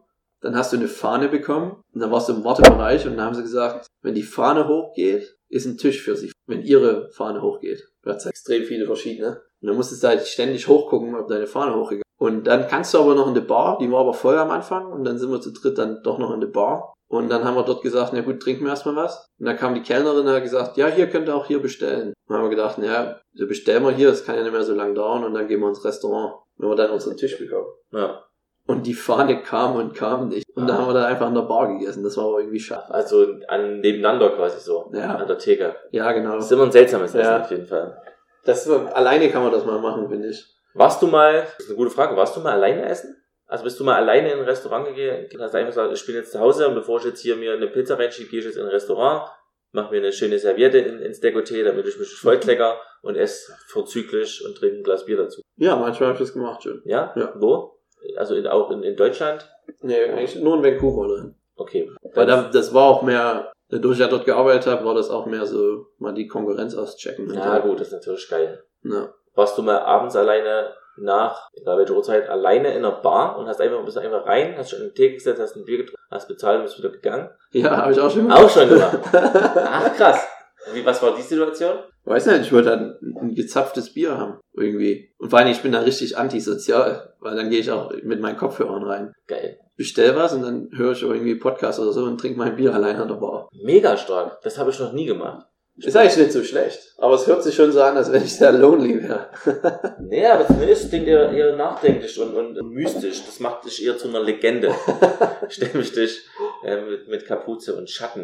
[0.45, 3.35] dann hast du eine Fahne bekommen und dann warst du im Wartebereich und dann haben
[3.35, 6.31] sie gesagt, wenn die Fahne hochgeht, ist ein Tisch für sie.
[6.45, 7.83] Wenn ihre Fahne hochgeht.
[8.03, 9.41] Du hast extrem viele verschiedene.
[9.61, 12.21] Und dann musstest du halt ständig hochgucken, ob deine Fahne hochgegangen ist.
[12.21, 14.91] Und dann kannst du aber noch in die Bar, die war aber voll am Anfang
[14.91, 16.93] und dann sind wir zu dritt dann doch noch in die Bar.
[17.07, 19.25] Und dann haben wir dort gesagt, na gut, trinken wir erstmal was.
[19.39, 22.13] Und dann kam die Kellnerin und hat gesagt, ja, hier könnt ihr auch hier bestellen.
[22.27, 24.93] Dann haben wir gedacht, naja, bestellen wir hier, das kann ja nicht mehr so lange
[24.93, 27.67] dauern und dann gehen wir ins Restaurant, wenn wir dann unseren Tisch bekommen.
[27.91, 28.23] Ja.
[28.67, 30.45] Und die Fahne kam und kam nicht.
[30.55, 32.03] Und dann haben wir dann einfach an der Bar gegessen.
[32.03, 32.91] Das war aber irgendwie schade.
[32.91, 34.91] Also an, nebeneinander quasi so.
[34.93, 35.15] Ja.
[35.15, 35.75] An der Theke.
[35.91, 36.35] Ja, genau.
[36.35, 37.41] Das ist immer ein seltsames Essen Ja.
[37.41, 38.01] auf jeden Fall.
[38.43, 40.45] Das war, alleine kann man das mal machen, finde ich.
[40.73, 43.15] Warst du mal, das ist eine gute Frage, warst du mal alleine essen?
[43.47, 46.31] Also bist du mal alleine in ein Restaurant gegangen, hast einfach gesagt, ich bin jetzt
[46.31, 48.63] zu Hause und bevor ich jetzt hier mir eine Pizza reinschiebe, gehe ich jetzt in
[48.63, 49.29] ein Restaurant,
[49.71, 54.43] mach mir eine schöne Serviette in, ins Dekolleté, damit ich mich vollklecker und esse vorzüglich
[54.45, 55.41] und trinke ein Glas Bier dazu.
[55.57, 56.81] Ja, manchmal habe ich das gemacht schon.
[56.85, 57.13] Ja?
[57.15, 57.33] Ja.
[57.35, 57.74] Wo?
[58.17, 59.49] Also in, auch in, in Deutschland?
[59.81, 61.35] Nee, eigentlich nur in Vancouver drin.
[61.55, 61.89] Okay.
[62.13, 65.25] Weil da, das war auch mehr, dadurch, dass ich dort gearbeitet habe, war das auch
[65.25, 67.33] mehr so, mal die Konkurrenz auschecken.
[67.33, 67.67] Ja so.
[67.69, 68.63] gut, das ist natürlich geil.
[68.83, 69.13] Ja.
[69.33, 73.59] Warst du mal abends alleine nach, egal welche Uhrzeit, alleine in einer Bar und hast
[73.59, 76.27] einfach, bist einfach rein, hast schon in den Tee gesetzt, hast ein Bier getrunken, hast
[76.27, 77.29] bezahlt und bist wieder gegangen?
[77.51, 78.99] Ja, habe ich auch schon Auch schon gemacht.
[79.13, 80.27] Ach krass.
[80.73, 81.79] Wie, was war die Situation?
[82.05, 85.11] Weiß nicht, ich wollte halt ein, gezapftes Bier haben, irgendwie.
[85.17, 88.37] Und vor allem, ich bin da richtig antisozial, weil dann gehe ich auch mit meinen
[88.37, 89.13] Kopfhörern rein.
[89.27, 89.59] Geil.
[89.75, 92.95] Bestell was und dann höre ich irgendwie Podcast oder so und trinke mein Bier allein
[92.95, 93.49] an der Bar.
[93.63, 94.41] Mega stark.
[94.41, 95.47] Das habe ich noch nie gemacht.
[95.77, 96.93] Ist eigentlich nicht so schlecht.
[96.97, 99.29] Aber es hört sich schon so an, als wenn ich sehr lonely wäre.
[99.99, 103.25] Nee, aber ist, klingt eher, eher nachdenklich und, und, und mystisch.
[103.25, 104.73] Das macht dich eher zu einer Legende.
[105.49, 106.21] Stell mich dich
[106.63, 108.23] äh, mit, mit Kapuze und Schatten.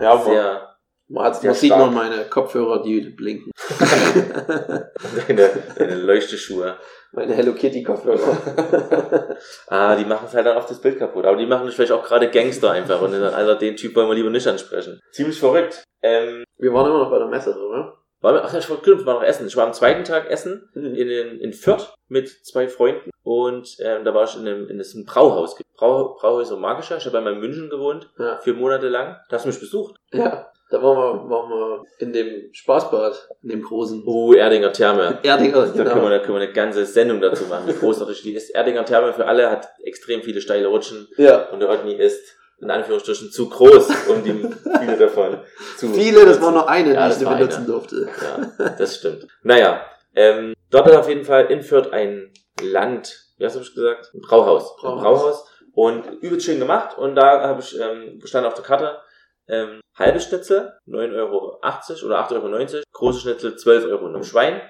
[0.00, 0.75] Ja, aber Sehr,
[1.08, 1.80] man, hat, man sieht stark.
[1.82, 3.50] nur meine Kopfhörer, die blinken.
[5.28, 6.76] deine, deine Leuchteschuhe.
[7.12, 9.36] meine Hello Kitty Kopfhörer.
[9.68, 11.24] Ah, die machen es halt dann auf das Bild kaputt.
[11.26, 13.00] Aber die machen vielleicht auch gerade Gangster einfach.
[13.02, 15.00] Und dann, Alter, den Typ wollen wir lieber nicht ansprechen.
[15.12, 15.82] Ziemlich verrückt.
[16.02, 17.94] Ähm, Wir waren immer noch bei der Messe, oder?
[18.20, 19.46] war, ach ja, ich war, ich war noch essen.
[19.46, 20.68] Ich war am zweiten Tag essen.
[20.74, 20.94] Mhm.
[20.94, 24.80] in, in, in Fürth mit zwei Freunden und ähm, da war ich in einem, in
[24.80, 25.56] einem Brauhaus.
[25.76, 26.96] Brau, Brauhäuser Magischer.
[26.96, 28.38] Ich habe einmal in München gewohnt, Ja.
[28.38, 29.16] vier Monate lang.
[29.28, 29.96] Da hast du mich besucht.
[30.12, 30.50] ja.
[30.68, 35.18] Da waren wir, waren wir in dem Spaßbad, in dem großen Oh, Erdinger Therme.
[35.22, 36.08] Erdinger, Da können, wir, genau.
[36.08, 38.50] da können wir eine ganze Sendung dazu machen, wie großartig die ist.
[38.50, 41.48] Erdinger Therme für alle hat extrem viele steile Rutschen Ja.
[41.50, 42.20] und der Otni ist
[42.60, 44.32] in Anführungsstrichen zu groß, um die
[44.80, 45.38] viele davon
[45.76, 47.66] zu Viele, das war nur eine, Ja, die ich benutzen eine.
[47.66, 48.08] durfte.
[48.58, 49.26] Ja, das stimmt.
[49.42, 49.82] Naja,
[50.14, 54.10] ähm, dort ist auf jeden Fall in Fürth ein Land, wie hast du gesagt?
[54.14, 54.72] Ein Brauhaus.
[54.72, 55.20] Ein Brauhaus.
[55.20, 55.50] Brauhaus.
[55.74, 56.96] Und übelst schön gemacht.
[56.96, 58.96] Und da habe ich ähm, stand auf der Karte
[59.48, 61.58] ähm, halbe Schnitzel 9,80 Euro
[62.06, 64.06] oder 8,90 Euro, große Schnitzel 12 Euro.
[64.06, 64.60] Und im Schwein,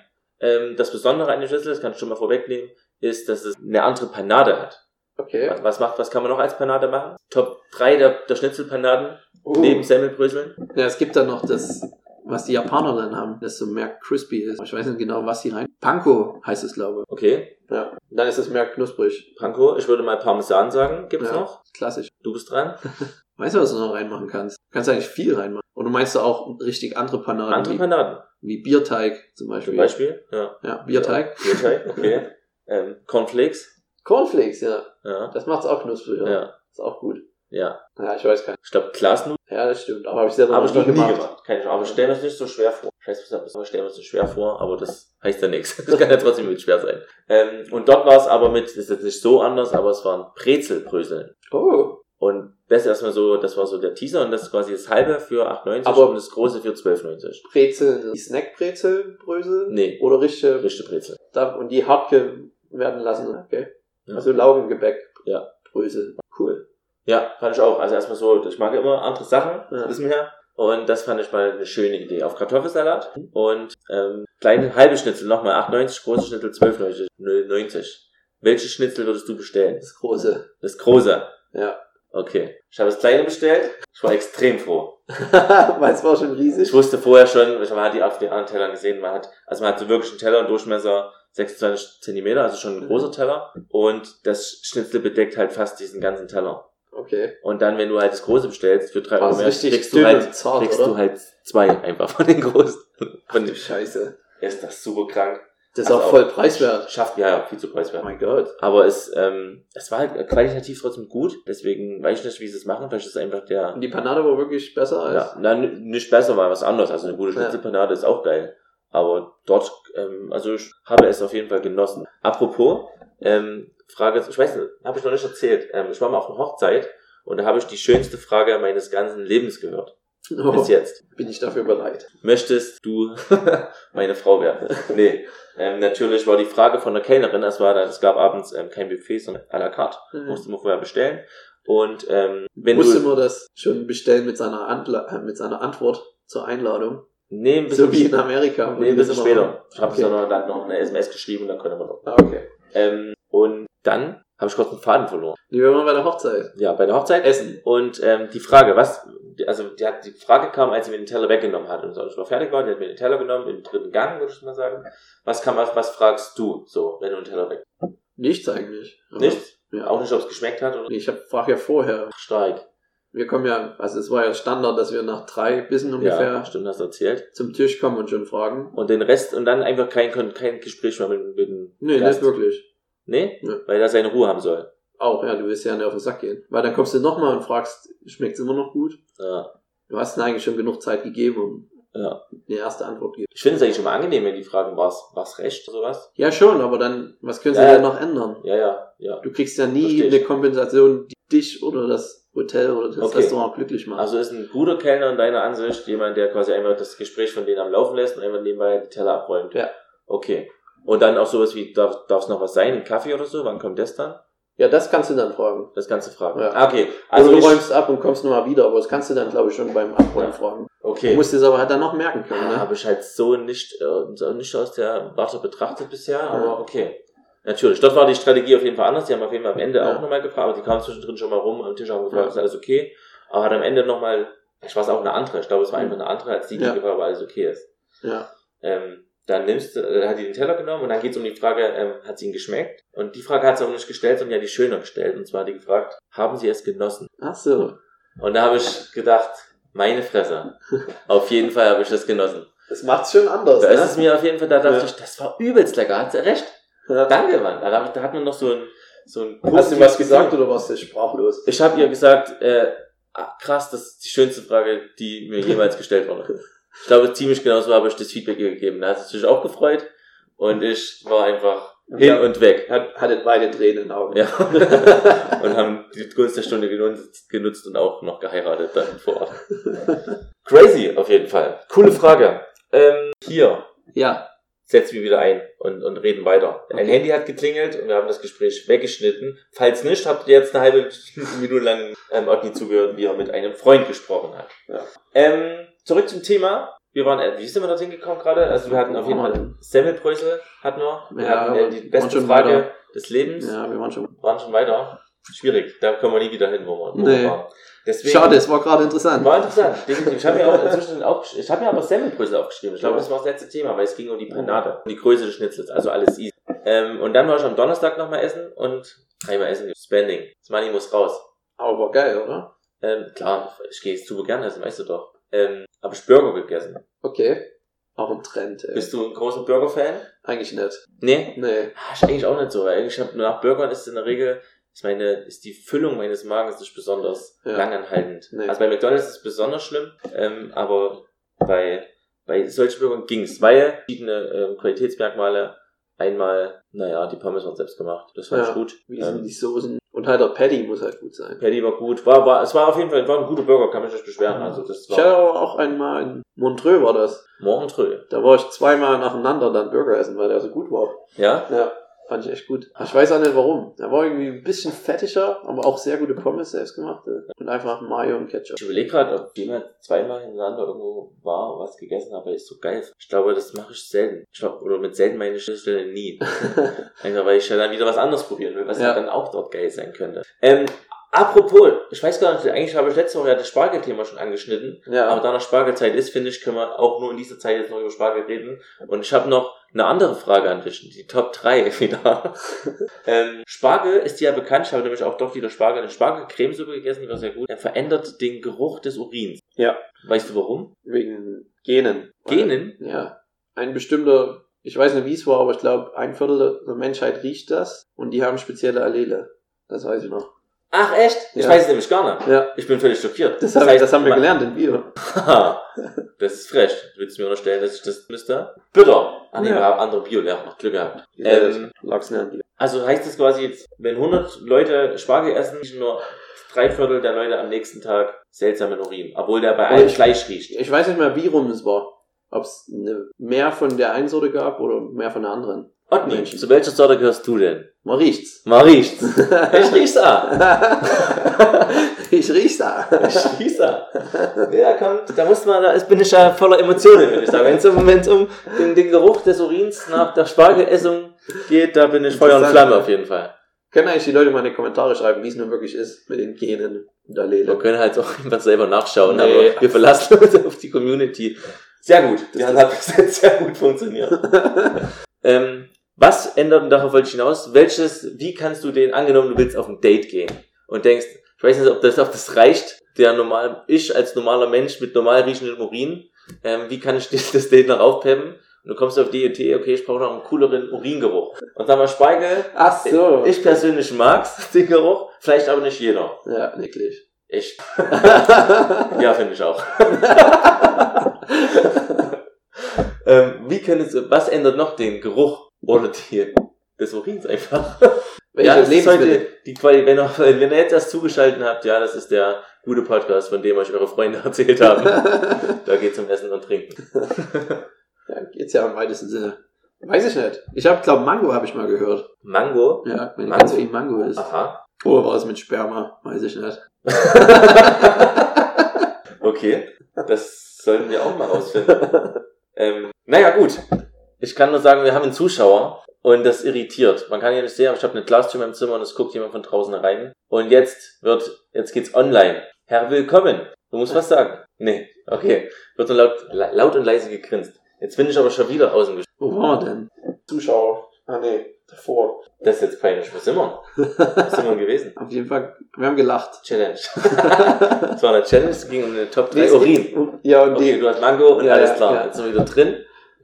[0.41, 3.57] ähm, das Besondere an dem Schnitzel, das kann ich schon mal vorwegnehmen, ist, dass es
[3.57, 4.83] eine andere Panade hat.
[5.19, 5.49] Okay.
[5.51, 7.17] Was, was macht, was kann man noch als Panade machen?
[7.31, 9.61] Top 3 der, der Schnitzelpanaden Uh.
[9.61, 10.55] neben Semmelbröseln.
[10.75, 11.81] Ja, es gibt dann noch das,
[12.25, 14.61] was die Japaner dann haben, das so mehr crispy ist.
[14.61, 15.66] Ich weiß nicht genau, was sie rein.
[15.81, 17.71] Panko heißt es, glaube Okay, ich.
[17.71, 17.97] Ja.
[18.11, 19.35] Dann ist es mehr knusprig.
[19.39, 21.09] Panko, ich würde mal Parmesan sagen.
[21.09, 21.35] Gibt's Ja.
[21.41, 21.63] noch?
[21.75, 22.09] Klassisch.
[22.23, 22.77] Du bist dran.
[23.39, 24.57] Weißt du, was du noch reinmachen kannst?
[24.57, 25.61] Du kannst eigentlich viel reinmachen.
[25.75, 28.19] Und du meinst du auch richtig andere Panaden, Andere wie, Panaden.
[28.41, 29.75] wie Bierteig zum Beispiel.
[29.75, 30.25] Zum Beispiel.
[30.33, 30.57] Ja.
[30.63, 31.37] Ja, Bierteig.
[31.43, 32.29] Bierteig, okay.
[32.67, 33.83] ähm, Cornflakes.
[34.05, 34.83] Cornflakes, ja.
[35.05, 35.29] Ja.
[35.35, 36.19] Das macht's auch knusprig.
[36.21, 36.29] Ja.
[36.31, 36.55] Ja.
[36.71, 37.19] Ist auch gut.
[37.51, 37.79] Ja.
[37.99, 38.63] Ja, ich weiß gar nicht.
[38.65, 40.07] Ich glaube, Glasnudeln Ja, das stimmt.
[40.07, 41.15] Aber habe ich selber habe ich noch noch nie gemacht.
[41.15, 41.45] gemacht.
[41.45, 41.73] Keine Ahnung.
[41.75, 42.91] Aber ich stelle mir es nicht so schwer vor.
[43.07, 45.47] Ich weiß nicht, aber ich stelle mir es nicht schwer vor, aber das heißt ja
[45.47, 45.77] nichts.
[45.87, 47.01] Das kann ja trotzdem mit schwer sein.
[47.29, 50.05] Ähm, und dort war es aber mit, das ist jetzt nicht so anders, aber es
[50.05, 51.33] waren Brezelbröseln.
[51.53, 51.99] Oh.
[52.19, 55.21] Und das erstmal so, das war so der Teaser und das ist quasi das halbe
[55.21, 57.45] für 8,90 Aber- und das große für 12,90.
[57.53, 59.69] Brezel, die Snackbrezelbrösel?
[59.71, 61.17] Nee, Oder richtige, richtige Brezel.
[61.61, 63.37] und die hart werden lassen.
[63.37, 63.69] Okay.
[64.07, 64.17] Ja.
[64.17, 64.99] Also Laugengebäck.
[65.27, 65.47] Ja.
[65.73, 66.17] Brösel.
[66.39, 66.69] Cool.
[67.05, 67.79] Ja, fand ich auch.
[67.79, 69.89] Also erstmal so, ich mag ja immer andere Sachen, Ja.
[69.89, 70.33] wissen wir ja.
[70.57, 72.23] Und das fand ich mal eine schöne Idee.
[72.23, 77.07] Auf Kartoffelsalat und ähm, kleine halbe Schnitzel, nochmal 8,90, große Schnitzel 12,90.
[77.21, 77.87] 0,90.
[78.41, 79.77] Welche Schnitzel würdest du bestellen?
[79.77, 80.51] Das große.
[80.63, 81.27] Das große.
[81.53, 81.79] Ja.
[82.11, 82.57] Okay.
[82.71, 83.71] Ich habe das kleine bestellt.
[83.95, 84.99] Ich war extrem froh.
[85.31, 86.69] Weil es war schon riesig.
[86.69, 89.63] Ich wusste vorher schon, man hat die auf den anderen Tellern gesehen, man hat, also
[89.63, 93.53] man hat so wirklich einen Teller und Durchmesser 26 Zentimeter, also schon ein großer Teller.
[93.69, 96.71] Und das Schnitzel bedeckt halt fast diesen ganzen Teller.
[96.97, 97.35] Okay.
[97.43, 100.05] Und dann, wenn du halt das große bestellst, für drei Oh, Euro mehr, kriegst du
[100.05, 102.81] halt, zart, kriegst du halt zwei einfach von den großen.
[103.29, 104.19] Von dem, Scheiße.
[104.41, 105.41] ist das super krank.
[105.75, 106.91] Das ist Also auch voll preiswert.
[106.91, 108.03] Schafft, ja, ja, viel zu Oh preiswert.
[108.03, 108.49] mein Gott.
[108.61, 112.57] Aber es, ähm, es war halt qualitativ trotzdem gut, deswegen weiß ich nicht, wie sie
[112.57, 112.89] es machen.
[112.89, 115.15] Vielleicht ist es einfach der, Und die Panade war wirklich besser als.
[115.15, 116.91] ja, na, n- nicht besser, war was anderes.
[116.91, 117.41] Also eine gute Ja.
[117.43, 118.57] Schnitzelpanade ist auch geil.
[118.91, 122.07] Aber dort, ähm, also ich habe es auf jeden Fall genossen.
[122.23, 122.89] Apropos,
[123.21, 125.69] ähm, Frage, ich weiß nicht, habe ich noch nicht erzählt.
[125.73, 126.89] Ähm, ich war mal auf einer Hochzeit
[127.25, 129.97] und da habe ich die schönste Frage meines ganzen Lebens gehört.
[130.37, 131.05] Oh, Bis jetzt.
[131.17, 132.09] bin ich dafür bereit.
[132.23, 133.15] Möchtest du
[133.93, 134.69] meine Frau werden?
[134.97, 135.27] Nee.
[135.57, 138.69] Ähm, natürlich war die Frage von der Kellnerin, es war dann, es gab abends ähm,
[138.69, 139.97] kein Buffet, sondern à la carte.
[140.27, 141.21] Musste man vorher bestellen.
[141.67, 146.05] Und ähm, wenn Musste man das schon bestellen mit seiner, Antla äh, mit seiner Antwort
[146.27, 147.05] zur Einladung.
[147.29, 148.77] Nee, ein bisschen, So wie in Amerika.
[148.79, 149.65] nee, ein bisschen später.
[149.73, 150.03] Ich habe Okay.
[150.03, 152.03] dann noch, noch eine SMS geschrieben und dann konnte man noch.
[152.05, 152.49] Ah, okay.
[152.75, 155.37] Ähm, und dann habe ich kurz einen Faden verloren.
[155.51, 156.53] Die waren bei der Hochzeit.
[156.57, 157.25] Ja, bei der Hochzeit.
[157.25, 157.61] Essen.
[157.65, 159.09] Und ähm, die Frage, was,
[159.47, 161.83] also die, hat, die Frage kam, als sie mir den Teller weggenommen hat.
[161.85, 164.21] Und so, ich war fertig war, die hat mir den Teller genommen, im dritten Gang,
[164.21, 164.85] würde ich mal sagen.
[165.25, 167.63] Was kam, was, was fragst du so, wenn du einen Teller weg?
[168.17, 169.01] Nichts eigentlich.
[169.11, 169.57] Aber- Nicht?
[169.73, 169.87] Ja.
[169.89, 172.09] Auch nicht, ob es geschmeckt hat oder Ich hab, frag ja vorher.
[172.17, 172.67] stark.
[173.13, 176.45] Wir kommen ja, also es war ja Standard, dass wir nach drei Bissen ungefähr Ja,
[176.45, 177.35] stimmt, hast erzählt.
[177.35, 178.73] zum Tisch kommen und schon fragen.
[178.75, 182.21] Und den Rest und dann einfach kein, kein Gespräch mehr mit, mit dem Nee, Gast.
[182.21, 182.76] nicht wirklich.
[183.07, 183.39] Nee?
[183.43, 183.55] Nee.
[183.67, 184.71] Weil er seine Ruhe haben soll.
[184.99, 186.45] Auch, ja, du willst ja nicht auf den Sack gehen.
[186.51, 188.95] Weil dann kommst du nochmal und fragst, schmeckt's immer noch gut?
[189.19, 189.53] Ja.
[189.89, 192.23] Du hast ihnen eigentlich schon genug Zeit gegeben, um Ja.
[192.49, 193.31] die erste Antwort zu geben.
[193.35, 196.11] Ich finde es eigentlich immer angenehm, wenn die fragen, war's, war's recht oder sowas.
[196.17, 197.73] Ja, schon, aber dann, was können sie Ja.
[197.75, 198.37] denn noch ändern?
[198.45, 199.21] Ja, ja, ja.
[199.21, 200.15] Du kriegst ja nie Versteh ich.
[200.15, 203.19] eine Kompensation, die dich oder das Hotel oder das Okay.
[203.19, 204.01] Restaurant glücklich macht.
[204.01, 207.47] Also ist ein guter Kellner in deiner Ansicht jemand, der quasi einfach das Gespräch von
[207.47, 209.55] denen am Laufen lässt und einfach nebenbei die Teller abräumt.
[209.55, 209.71] Ja.
[210.07, 210.51] Okay.
[210.87, 213.45] Und dann auch sowas wie, darf es noch was sein, ein Kaffee oder so?
[213.45, 214.15] Wann kommt das dann?
[214.59, 215.71] ja, das kannst du dann fragen.
[215.75, 216.41] Das kannst du fragen.
[216.41, 216.51] Ja.
[216.55, 216.89] Ah, okay.
[217.11, 219.51] Also Also du räumst ab und kommst nochmal wieder, aber das kannst du dann, glaube
[219.51, 220.33] ich, schon beim Abräumen Ja.
[220.33, 220.67] fragen.
[220.81, 221.15] Du okay.
[221.15, 222.61] musst es aber halt dann noch merken können, Ah, ne?
[222.61, 226.99] Habe ich halt so nicht, äh, so nicht aus der Warte betrachtet bisher, aber okay.
[227.45, 229.05] Natürlich, dort war die Strategie auf jeden Fall anders.
[229.05, 229.95] Die haben auf jeden Fall am Ende Ja.
[229.97, 232.31] auch nochmal gefragt, aber die kamen zwischendrin schon mal rum am Tisch haben gefragt, Ja.
[232.31, 232.97] ist alles okay?
[233.29, 234.27] Aber hat am Ende nochmal,
[234.65, 235.85] ich weiß auch eine andere, ich glaube, es war Mhm.
[235.93, 236.73] einfach eine andere, als die, die Ja.
[236.73, 237.69] gefragt, ob alles okay ist.
[238.03, 238.31] Ja.
[238.63, 241.25] Ähm, dann nimmst du, äh, hat die den Teller genommen und dann geht es um
[241.25, 242.85] die Frage, ähm, hat sie ihn geschmeckt?
[242.93, 245.17] Und die Frage hat sie auch nicht gestellt, sondern ja die schöner gestellt.
[245.17, 247.09] Und zwar hat die gefragt, haben sie es genossen?
[247.21, 247.75] Ach so.
[248.21, 249.31] Und da habe ich gedacht,
[249.73, 250.55] meine Fresse.
[251.09, 252.47] auf jeden Fall habe ich das genossen.
[252.69, 253.75] Das macht's schon anders, Da ne?
[253.75, 254.85] ist es mir auf jeden Fall, da dachte Ja.
[254.85, 256.45] ich, das war übelst lecker, hat sie recht.
[256.89, 257.05] Ja.
[257.07, 257.61] Danke, Mann.
[257.61, 258.63] Da, da hat man noch so ein,
[259.05, 261.47] so ein Hast du was gesagt oder warst du sprachlos?
[261.47, 262.73] Ich habe ihr gesagt, äh,
[263.13, 266.41] ah, krass, das ist die schönste Frage, die mir jemals gestellt wurde.
[266.83, 268.81] Ich glaube, ziemlich genau so habe ich das Feedback ihr gegeben.
[268.81, 269.87] Da hat sie sich auch gefreut
[270.37, 272.21] und ich war einfach hin Ja.
[272.21, 272.69] und weg.
[272.69, 274.17] Hat, hattet beide Tränen in den Augen.
[274.17, 274.27] Ja.
[275.43, 279.33] und haben die Gunst der Stunde genutzt, genutzt und auch noch geheiratet dann vor Ort.
[280.45, 281.61] Crazy, auf jeden Fall.
[281.69, 282.41] Coole Frage.
[282.73, 283.65] Ähm, hier.
[283.95, 284.29] ja.
[284.65, 286.65] setzen wir wieder ein und, und reden weiter.
[286.71, 286.87] Ein Okay.
[286.93, 289.39] Handy hat geklingelt und wir haben das Gespräch weggeschnitten.
[289.53, 290.89] Falls nicht, habt ihr jetzt eine halbe
[291.41, 294.49] Minute lang ähm, Otni zugehört, wie er mit einem Freund gesprochen hat.
[294.67, 294.85] Ja.
[295.15, 296.77] Ähm, zurück zum Thema.
[296.93, 298.47] Wir waren, äh, wie sind wir dorthin gekommen gerade?
[298.47, 301.03] Also wir hatten auf jeden Fall Semmelbrösel hatten wir.
[301.11, 302.71] Wir Ja, hatten äh, die beste Frage weiter.
[302.95, 303.47] des Lebens.
[303.47, 304.09] Ja, wir waren schon.
[304.23, 305.01] Waren schon weiter.
[305.35, 305.75] Schwierig.
[305.81, 307.23] Da kommen wir nie wieder hin, wo wir, wo Nee.
[307.23, 307.45] wir waren.
[307.87, 309.25] Deswegen, Schade, es war gerade interessant.
[309.25, 310.19] war interessant, definitiv.
[310.19, 312.75] Ich habe mir auch inzwischen auch, ich habe mir aber Semmelbrösel aufgeschrieben.
[312.75, 314.97] Ich glaube, das war das letzte Thema, weil es ging um die Panade, um die
[314.97, 316.33] Größe des Schnitzels, also alles easy.
[316.65, 318.93] Ähm, und dann war ich am Donnerstag nochmal essen und
[319.29, 320.21] einmal essen, Spending.
[320.41, 321.13] Das Money muss raus.
[321.59, 322.57] Aber war geil, oder?
[322.83, 325.13] Ähm, klar, ich gehe super gerne essen, weißt du doch.
[325.33, 326.77] Ähm, habe ich Burger gegessen.
[327.03, 327.45] Okay.
[327.95, 328.75] Auch ein Trend, ey.
[328.75, 329.95] Bist du ein großer Burger-Fan?
[330.23, 330.87] Eigentlich nicht.
[331.01, 331.35] Nee?
[331.37, 331.73] Nee.
[331.75, 334.41] Ah, Ich eigentlich auch nicht so, weil ich habe nach Burgern ist in der Regel
[334.73, 337.57] ist meine ist die Füllung meines Magens nicht besonders Ja.
[337.57, 338.29] langanhaltend.
[338.33, 338.47] Nee.
[338.47, 341.05] Also bei McDonald's ist es besonders schlimm, ähm, aber
[341.39, 341.87] bei
[342.27, 345.57] bei solchen Burgern ging's, weil verschiedene ähm, Qualitätsmerkmale
[345.97, 348.49] einmal, naja, die Pommes waren selbst gemacht, das fand Ja.
[348.51, 348.75] ich gut.
[348.89, 349.79] Wie sind Ähm, die Soßen?
[349.97, 351.39] Und halt der Patty muss halt gut sein.
[351.41, 353.83] Patty war gut, war war es war auf jeden Fall war ein guter Burger, kann
[353.83, 354.43] mich nicht beschweren.
[354.43, 357.27] Also das Ich hatte war aber auch einmal in Montreux war das.
[357.41, 358.01] Morgentrö.
[358.11, 360.91] Da war ich zweimal nacheinander dann Burger essen, weil der so gut war.
[361.17, 361.47] Ja?
[361.51, 361.73] Ja,
[362.09, 362.71] fand ich echt gut.
[362.83, 363.75] Ich weiß auch nicht warum.
[363.79, 367.27] Der war irgendwie ein bisschen fettiger, aber auch sehr gute Pommes selbstgemachte.
[367.39, 368.57] Und einfach Mayo und Ketchup.
[368.59, 372.49] Ich überlege gerade, ob jemand zweimal hintereinander irgendwo war und was gegessen hat, weil ist
[372.49, 372.83] so geil.
[372.99, 374.25] Ich glaube, das mache ich selten.
[374.33, 376.19] Ich glaub, oder mit selten meine Stelle nie.
[377.03, 378.89] Einfach weil ich ja dann wieder was anderes probieren will, was ja.
[378.89, 378.95] Ja.
[378.95, 380.23] dann auch dort geil sein könnte.
[380.43, 380.67] Ähm,
[381.17, 384.83] apropos, ich weiß gar nicht, eigentlich habe ich letzte Woche ja das Spargelthema schon angeschnitten.
[384.87, 387.59] ja, Aber da noch Spargelzeit ist, finde ich, können wir auch nur in dieser Zeit
[387.59, 388.61] jetzt noch über Spargel reden.
[388.87, 392.35] Und ich habe noch eine andere Frage an dich, die Top 3 wieder.
[393.07, 397.03] ähm, Spargel ist ja bekannt, ich habe nämlich auch doch wieder Spargel, eine Spargelcremesuppe gegessen,
[397.03, 397.49] die war sehr gut.
[397.49, 399.41] Er verändert den Geruch des Urins.
[399.57, 399.77] Ja.
[400.07, 400.75] Weißt du warum?
[400.85, 402.13] wegen Genen.
[402.27, 402.77] Genen?
[402.81, 403.21] Ja.
[403.55, 407.23] Ein bestimmter, ich weiß nicht wie es war, aber ich glaube, ein Viertel der Menschheit
[407.23, 409.31] riecht das und die haben spezielle Allele.
[409.69, 410.36] Das weiß ich noch.
[410.79, 411.17] Ach echt?
[411.35, 411.49] Ich Ja.
[411.51, 412.29] weiß es nämlich gar nicht.
[412.29, 413.43] Ja, Ich bin völlig schockiert.
[413.43, 414.83] das, hab, heißt, das haben wir gelernt in Bio.
[415.15, 415.63] Haha,
[416.19, 416.73] das ist frech.
[416.97, 418.55] Willst du mir unterstellen, dass ich das müsste?
[418.73, 419.23] Bitter.
[419.33, 419.55] Ah nee, Ja.
[419.57, 421.05] wir haben andere Biolehrer, noch Glück gehabt.
[421.15, 422.41] Ja, Ähm, lag's nicht an dir.
[422.59, 426.01] Also heißt das quasi jetzt, wenn 100 Leute Spargel essen, nur
[426.53, 430.51] drei Viertel der Leute am nächsten Tag seltsamen Urin, obwohl der bei allen gleich riecht.
[430.53, 431.93] Ich weiß nicht mehr, wie rum es war.
[432.31, 432.71] Ob es
[433.19, 435.71] mehr von der einen Sorte gab oder mehr von der anderen.
[435.89, 436.39] Otni, Menschen.
[436.39, 437.65] zu welcher Sorte gehörst du denn?
[437.85, 438.45] Man riecht's.
[438.45, 439.03] Mal riecht's.
[439.05, 440.25] Ich riech's auch.
[442.11, 442.89] ich riech's da.
[443.09, 443.87] Ich riech's auch.
[444.53, 447.45] Ja, kommt, da muss man, da ist, bin ich ja voller Emotionen, würde ich sagen.
[447.45, 448.27] Wenn es um, wenn's um
[448.59, 451.15] den, den Geruch des Urins nach der Spargelessung
[451.49, 452.47] geht, da bin ich Feuer und.
[452.47, 453.33] Flamme auf jeden Fall.
[453.71, 456.19] Können eigentlich die Leute mal in die Kommentare schreiben, wie es nun wirklich ist mit
[456.19, 457.57] den Genen und Wir Allele.
[457.59, 459.23] können halt auch einfach selber nachschauen, Nee.
[459.51, 461.37] aber wir verlassen uns auf die Community.
[461.83, 462.19] Sehr gut.
[462.33, 464.11] Das- Ja, hat bis jetzt sehr gut funktioniert.
[465.23, 469.39] ähm, was ändert, und darauf wollte ich hinaus, welches, wie kannst du den, angenommen, du
[469.39, 470.31] willst auf ein Date gehen
[470.67, 471.07] und denkst,
[471.39, 474.95] ich weiß nicht, ob das, ob das reicht, der normal, ich als normaler Mensch mit
[474.95, 476.09] normal riechendem Urin,
[476.45, 478.35] ähm, wie kann ich das, Date noch aufpeppen?
[478.35, 481.39] Und du kommst auf die Idee, okay, ich brauche noch einen cooleren Uringeruch.
[481.55, 483.23] Und dann mal Spargel, Ach so.
[483.25, 486.19] ich persönlich mag's, den Geruch, vielleicht aber nicht jeder.
[486.27, 487.03] ja, nicklig.
[487.29, 487.57] Ich.
[489.01, 489.63] Ja, finde ich auch.
[493.07, 496.35] ähm, wie können es, was ändert noch den Geruch oder die,
[496.79, 497.81] des Urins einfach?
[498.33, 501.65] Welche ja, das ist heute die Quali, wenn, ihr, wenn ihr jetzt erst zugeschaltet habt,
[501.65, 504.85] ja, das ist der gute Podcast, von dem euch eure Freunde erzählt haben.
[504.85, 506.87] da geht's um Essen und Trinken.
[508.09, 509.39] ja, geht's ja im weitesten Sinne.
[509.81, 510.43] Weiß ich nicht.
[510.55, 512.09] Ich habe, glaube Mango habe ich mal gehört.
[512.23, 512.85] Mango?
[512.87, 513.41] Ja, wenn Mango?
[513.41, 514.19] ganz viel Mango ist.
[514.19, 514.67] Aha.
[514.85, 516.01] Oder war es mit Sperma?
[516.03, 516.61] Weiß ich nicht.
[519.27, 519.69] Okay.
[519.95, 521.77] Das sollten wir auch mal rausfinden.
[522.55, 523.59] Ähm, naja, gut.
[524.19, 527.07] Ich kann nur sagen, wir haben einen Zuschauer und das irritiert.
[527.11, 529.15] Man kann ja nicht sehen, aber ich habe eine Glastür im Zimmer und es guckt
[529.15, 530.13] jemand von draußen rein.
[530.29, 532.43] Und jetzt wird, jetzt geht's online.
[532.67, 533.47] Herr Willkommen.
[533.71, 534.39] Du musst was sagen.
[534.59, 535.51] Nee, okay.
[535.77, 537.61] Wird nur laut, la- laut und leise gegrinst.
[537.81, 539.89] Jetzt bin ich aber schon wieder außen gesch- Wo waren wir denn?
[540.27, 540.89] Zuschauer.
[541.07, 542.23] Ah nee, davor.
[542.41, 543.13] Das ist jetzt peinlich.
[543.15, 543.61] Wo sind wir?
[543.77, 544.93] Wo sind wir gewesen?
[544.97, 546.43] Auf jeden Fall, wir haben gelacht.
[546.43, 546.79] Challenge.
[546.97, 550.19] Das war eine Challenge, es ging um eine Top 3 Nee, es Urin.
[550.23, 550.81] Ja, und Okay, die.
[550.81, 551.95] du hast Mango und Ja, alles ja, klar.
[551.95, 552.05] ja.
[552.07, 552.77] Jetzt sind wir wieder drin.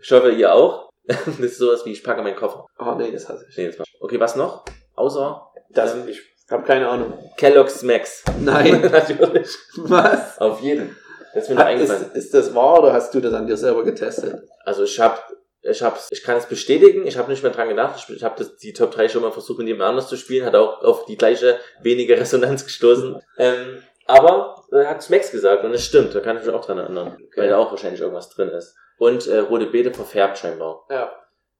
[0.03, 0.89] Ich hoffe, ihr auch.
[1.07, 2.67] Das ist sowas wie, ich packe meinen Koffer.
[2.79, 3.57] Oh nee, das hasse ich.
[3.57, 3.85] Nee, jetzt mal.
[4.01, 4.65] Okay, was noch?
[4.95, 7.13] Außer Das, Ähm, ich habe keine Ahnung.
[7.37, 8.23] Kellogg's Max.
[8.41, 8.81] Nein.
[8.93, 9.49] Natürlich.
[9.77, 10.39] Was?
[10.39, 10.97] Auf jeden.
[11.35, 12.13] Das ist mir noch Hat, ist, eingefallen.
[12.15, 14.43] ist das wahr oder hast du das an dir selber getestet?
[14.65, 15.27] Also ich hab,
[15.63, 17.95] ich hab's, ich kann es bestätigen, ich habe nicht mehr dran gedacht.
[18.09, 20.55] Ich, ich habe die Top 3 schon mal versucht, mit jemand anders zu spielen, hat
[20.55, 23.19] auch auf die gleiche wenige Resonanz gestoßen.
[23.39, 26.79] ähm, aber äh, hat Max gesagt und es stimmt, da kann ich mich auch dran
[26.79, 27.17] erinnern.
[27.37, 28.77] Weil da auch wahrscheinlich irgendwas drin ist.
[28.99, 30.85] Und äh, rote Beete verfärbt scheinbar.
[30.91, 31.11] Ja.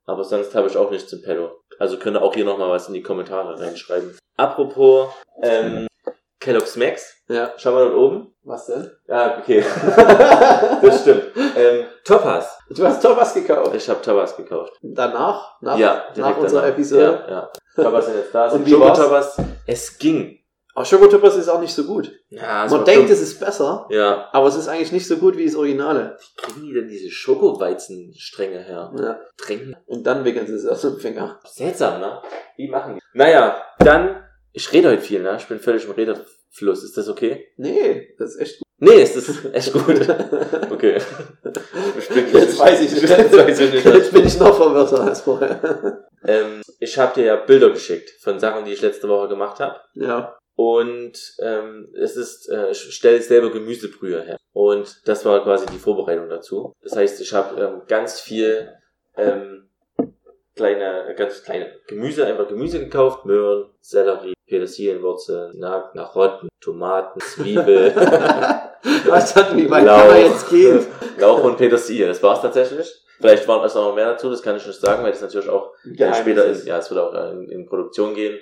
[0.05, 1.53] Aber sonst habe ich auch nichts im Pedal.
[1.79, 4.17] Also könnt ihr auch hier nochmal was in die Kommentare reinschreiben.
[4.37, 5.09] Apropos
[5.43, 5.87] ähm,
[6.41, 7.15] Kellogg's Max.
[7.29, 7.53] Ja.
[7.57, 8.35] Schau mal dort oben.
[8.43, 8.91] Was denn?
[9.07, 9.65] Ja, okay.
[10.83, 11.31] das stimmt.
[11.57, 12.59] Ähm, Topaz.
[12.71, 13.75] Du hast was gekauft.
[13.75, 14.73] Ich habe Topaz gekauft.
[14.83, 15.61] Danach?
[15.61, 16.75] Nach, ja, nach unserer danach.
[16.75, 17.25] Episode?
[17.29, 17.53] Ja, ja.
[17.77, 18.49] Topaz sind jetzt da.
[18.49, 18.99] Und wie war's?
[18.99, 19.37] Topaz?
[19.67, 20.42] Es ging.
[20.75, 22.11] Aber Schokotoppers ist auch nicht so gut.
[22.31, 24.29] Ja, es Man denkt, es ist besser, Ja.
[24.33, 26.17] aber es ist eigentlich nicht so gut wie das Originale.
[26.19, 28.93] Wie kriegen die denn diese Schokoweizenstränge her?
[28.99, 29.21] Ja.
[29.37, 29.77] Trinken.
[29.87, 31.39] Und dann wickeln sie es aus dem Finger.
[31.45, 32.23] Seltsam, ne?
[32.57, 33.01] Wie machen die?
[33.19, 35.37] Naja, dann, ich rede heute viel, ne?
[35.39, 36.85] Ich bin völlig im Redefluss.
[36.85, 37.49] Ist das okay?
[37.57, 38.69] Nee, das ist echt gut.
[38.79, 40.09] Nee, ist das echt gut.
[40.71, 40.99] Okay.
[41.99, 43.03] Ich bin, Jetzt weiß ich nicht.
[43.09, 43.85] Jetzt weiß ich nicht.
[43.85, 46.05] Jetzt bin ich noch verwirrter als vorher.
[46.25, 49.79] Ähm, ich habe dir ja Bilder geschickt von Sachen, die ich letzte Woche gemacht habe.
[49.95, 50.37] Ja.
[50.55, 54.39] Und ähm, es ist, äh, ich stelle selber Gemüsebrühe her.
[54.53, 56.75] Und das war quasi die Vorbereitung dazu.
[56.83, 58.73] Das heißt, ich habe ähm, ganz viel
[59.17, 59.71] ähm,
[60.57, 63.25] kleine, ganz kleine Gemüse, einfach Gemüse gekauft.
[63.25, 67.95] Möhren, Sellerie, Petersilienwurzeln, Na Narotten, Tomaten, Zwiebel,
[69.07, 70.15] Was hat, wie weit Lauch.
[70.15, 70.85] jetzt gehen?
[71.19, 72.07] Lauch und Petersilie.
[72.07, 73.03] Das war's tatsächlich.
[73.21, 75.49] Vielleicht waren es auch noch mehr dazu, das kann ich nicht sagen, weil das natürlich
[75.49, 78.37] auch ja, später ist, ja, es wird auch in, in Produktion gehen.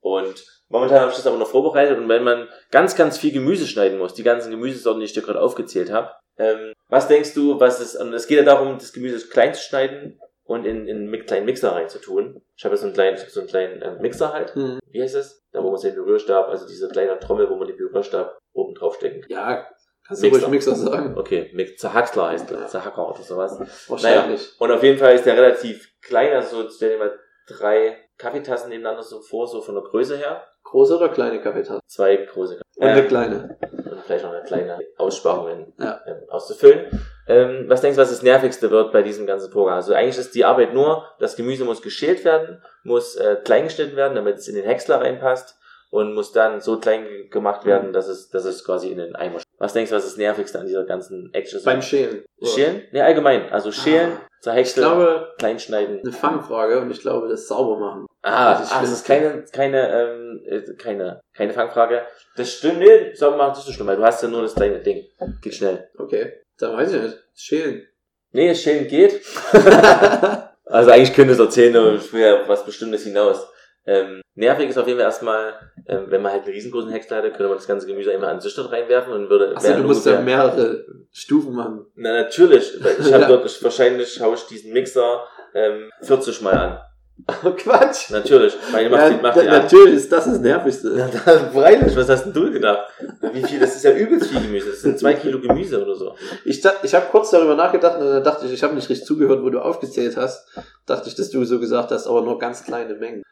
[0.00, 3.66] Und momentan habe ich das aber noch vorbereitet und wenn man ganz, ganz viel Gemüse
[3.66, 7.60] schneiden muss, die ganzen Gemüsesorten, die ich dir gerade aufgezählt habe, ähm, was denkst du,
[7.60, 11.08] was ist, und es geht ja darum, das Gemüse klein zu schneiden und in, in
[11.12, 12.42] einen kleinen Mixer reinzutun.
[12.56, 14.54] Ich habe jetzt so einen kleinen, so einen kleinen ähm, Mixer halt.
[14.54, 14.78] Hm.
[14.90, 15.42] Wie heißt das?
[15.52, 19.24] Da, wo man den Berührstab, also diese kleine Trommel, wo man den Berührstab oben draufstecken.
[19.28, 19.66] Ja,
[20.06, 20.40] kannst du Mixer.
[20.46, 21.16] ruhig Mixer sagen.
[21.18, 23.58] Okay, Mix- Zerhackler heißt das, Zerhacker oder sowas.
[23.88, 24.50] Wahrscheinlich.
[24.60, 29.02] Und auf jeden Fall ist der relativ klein, also stell dir mal drei Kaffeetassen nebeneinander
[29.02, 30.44] so vor, so von der Größe her.
[30.64, 31.80] Große oder kleine Kaffeetasse?
[31.86, 33.58] Zwei große Und eine äh, kleine.
[33.90, 36.00] und vielleicht noch eine kleine Aussparung in, Ja.
[36.06, 36.86] ähm, auszufüllen.
[37.32, 39.76] Ähm, was denkst du, was das Nervigste wird bei diesem ganzen Programm?
[39.76, 43.96] Also eigentlich ist die Arbeit nur, das Gemüse muss geschält werden, muss äh, klein geschnitten
[43.96, 45.56] werden, damit es in den Häcksler reinpasst
[45.90, 49.14] und muss dann so klein ge- gemacht werden, dass es, dass es quasi in den
[49.14, 51.64] Eimer Was denkst du, was das Nervigste an dieser ganzen Action ist?
[51.64, 52.24] Beim Schälen.
[52.42, 52.82] Schälen?
[52.92, 53.50] Ne, allgemein.
[53.52, 54.26] Also schälen, Ah.
[54.42, 56.00] Zerhäckseln, glaube, klein schneiden.
[56.02, 58.06] eine Fangfrage und ich glaube, das sauber machen.
[58.22, 62.02] Ah, Das ist ah, das ist keine, keine, ähm, äh, keine, keine Fangfrage.
[62.36, 64.80] Das stimmt, nee, mal, das ist so schlimm, weil du hast ja nur das kleine
[64.80, 65.04] Ding.
[65.42, 65.88] Geht schnell.
[65.96, 67.18] Okay, dann weiß ich nicht.
[67.34, 67.86] Schälen.
[68.32, 69.20] Nee, schälen geht.
[70.64, 73.46] Also eigentlich könnte es erzählen, aber ich will ja auf was Bestimmtes hinaus.
[73.84, 75.52] Ähm, nervig ist auf jeden Fall erstmal,
[75.86, 78.36] ähm, wenn man halt einen riesengroßen Häcksler hätte, könnte man das ganze Gemüse immer an
[78.36, 79.54] den Süchter reinwerfen und würde.
[79.54, 81.84] Achso, du musst ja mehrere Stufen machen.
[81.96, 83.28] Na natürlich, ich habe Ja.
[83.28, 86.78] dort, ich, wahrscheinlich schaue ich diesen Mixer ähm, 40 Mal an.
[87.56, 88.10] Quatsch.
[88.10, 88.54] Natürlich.
[88.72, 91.10] Meine macht Ja, die, macht die natürlich ist das das Nervigste.
[91.24, 92.90] Da, freilich, was hast denn du gedacht?
[93.32, 93.60] Wie viel?
[93.60, 94.70] Das ist ja übelst viel Gemüse.
[94.70, 96.14] Das sind zwei Kilo Gemüse oder so.
[96.44, 99.42] Ich, ich habe kurz darüber nachgedacht und dann dachte ich, ich habe nicht richtig zugehört,
[99.42, 100.48] wo du aufgezählt hast.
[100.86, 103.22] Dachte ich, dass du so gesagt hast, aber nur ganz kleine Mengen.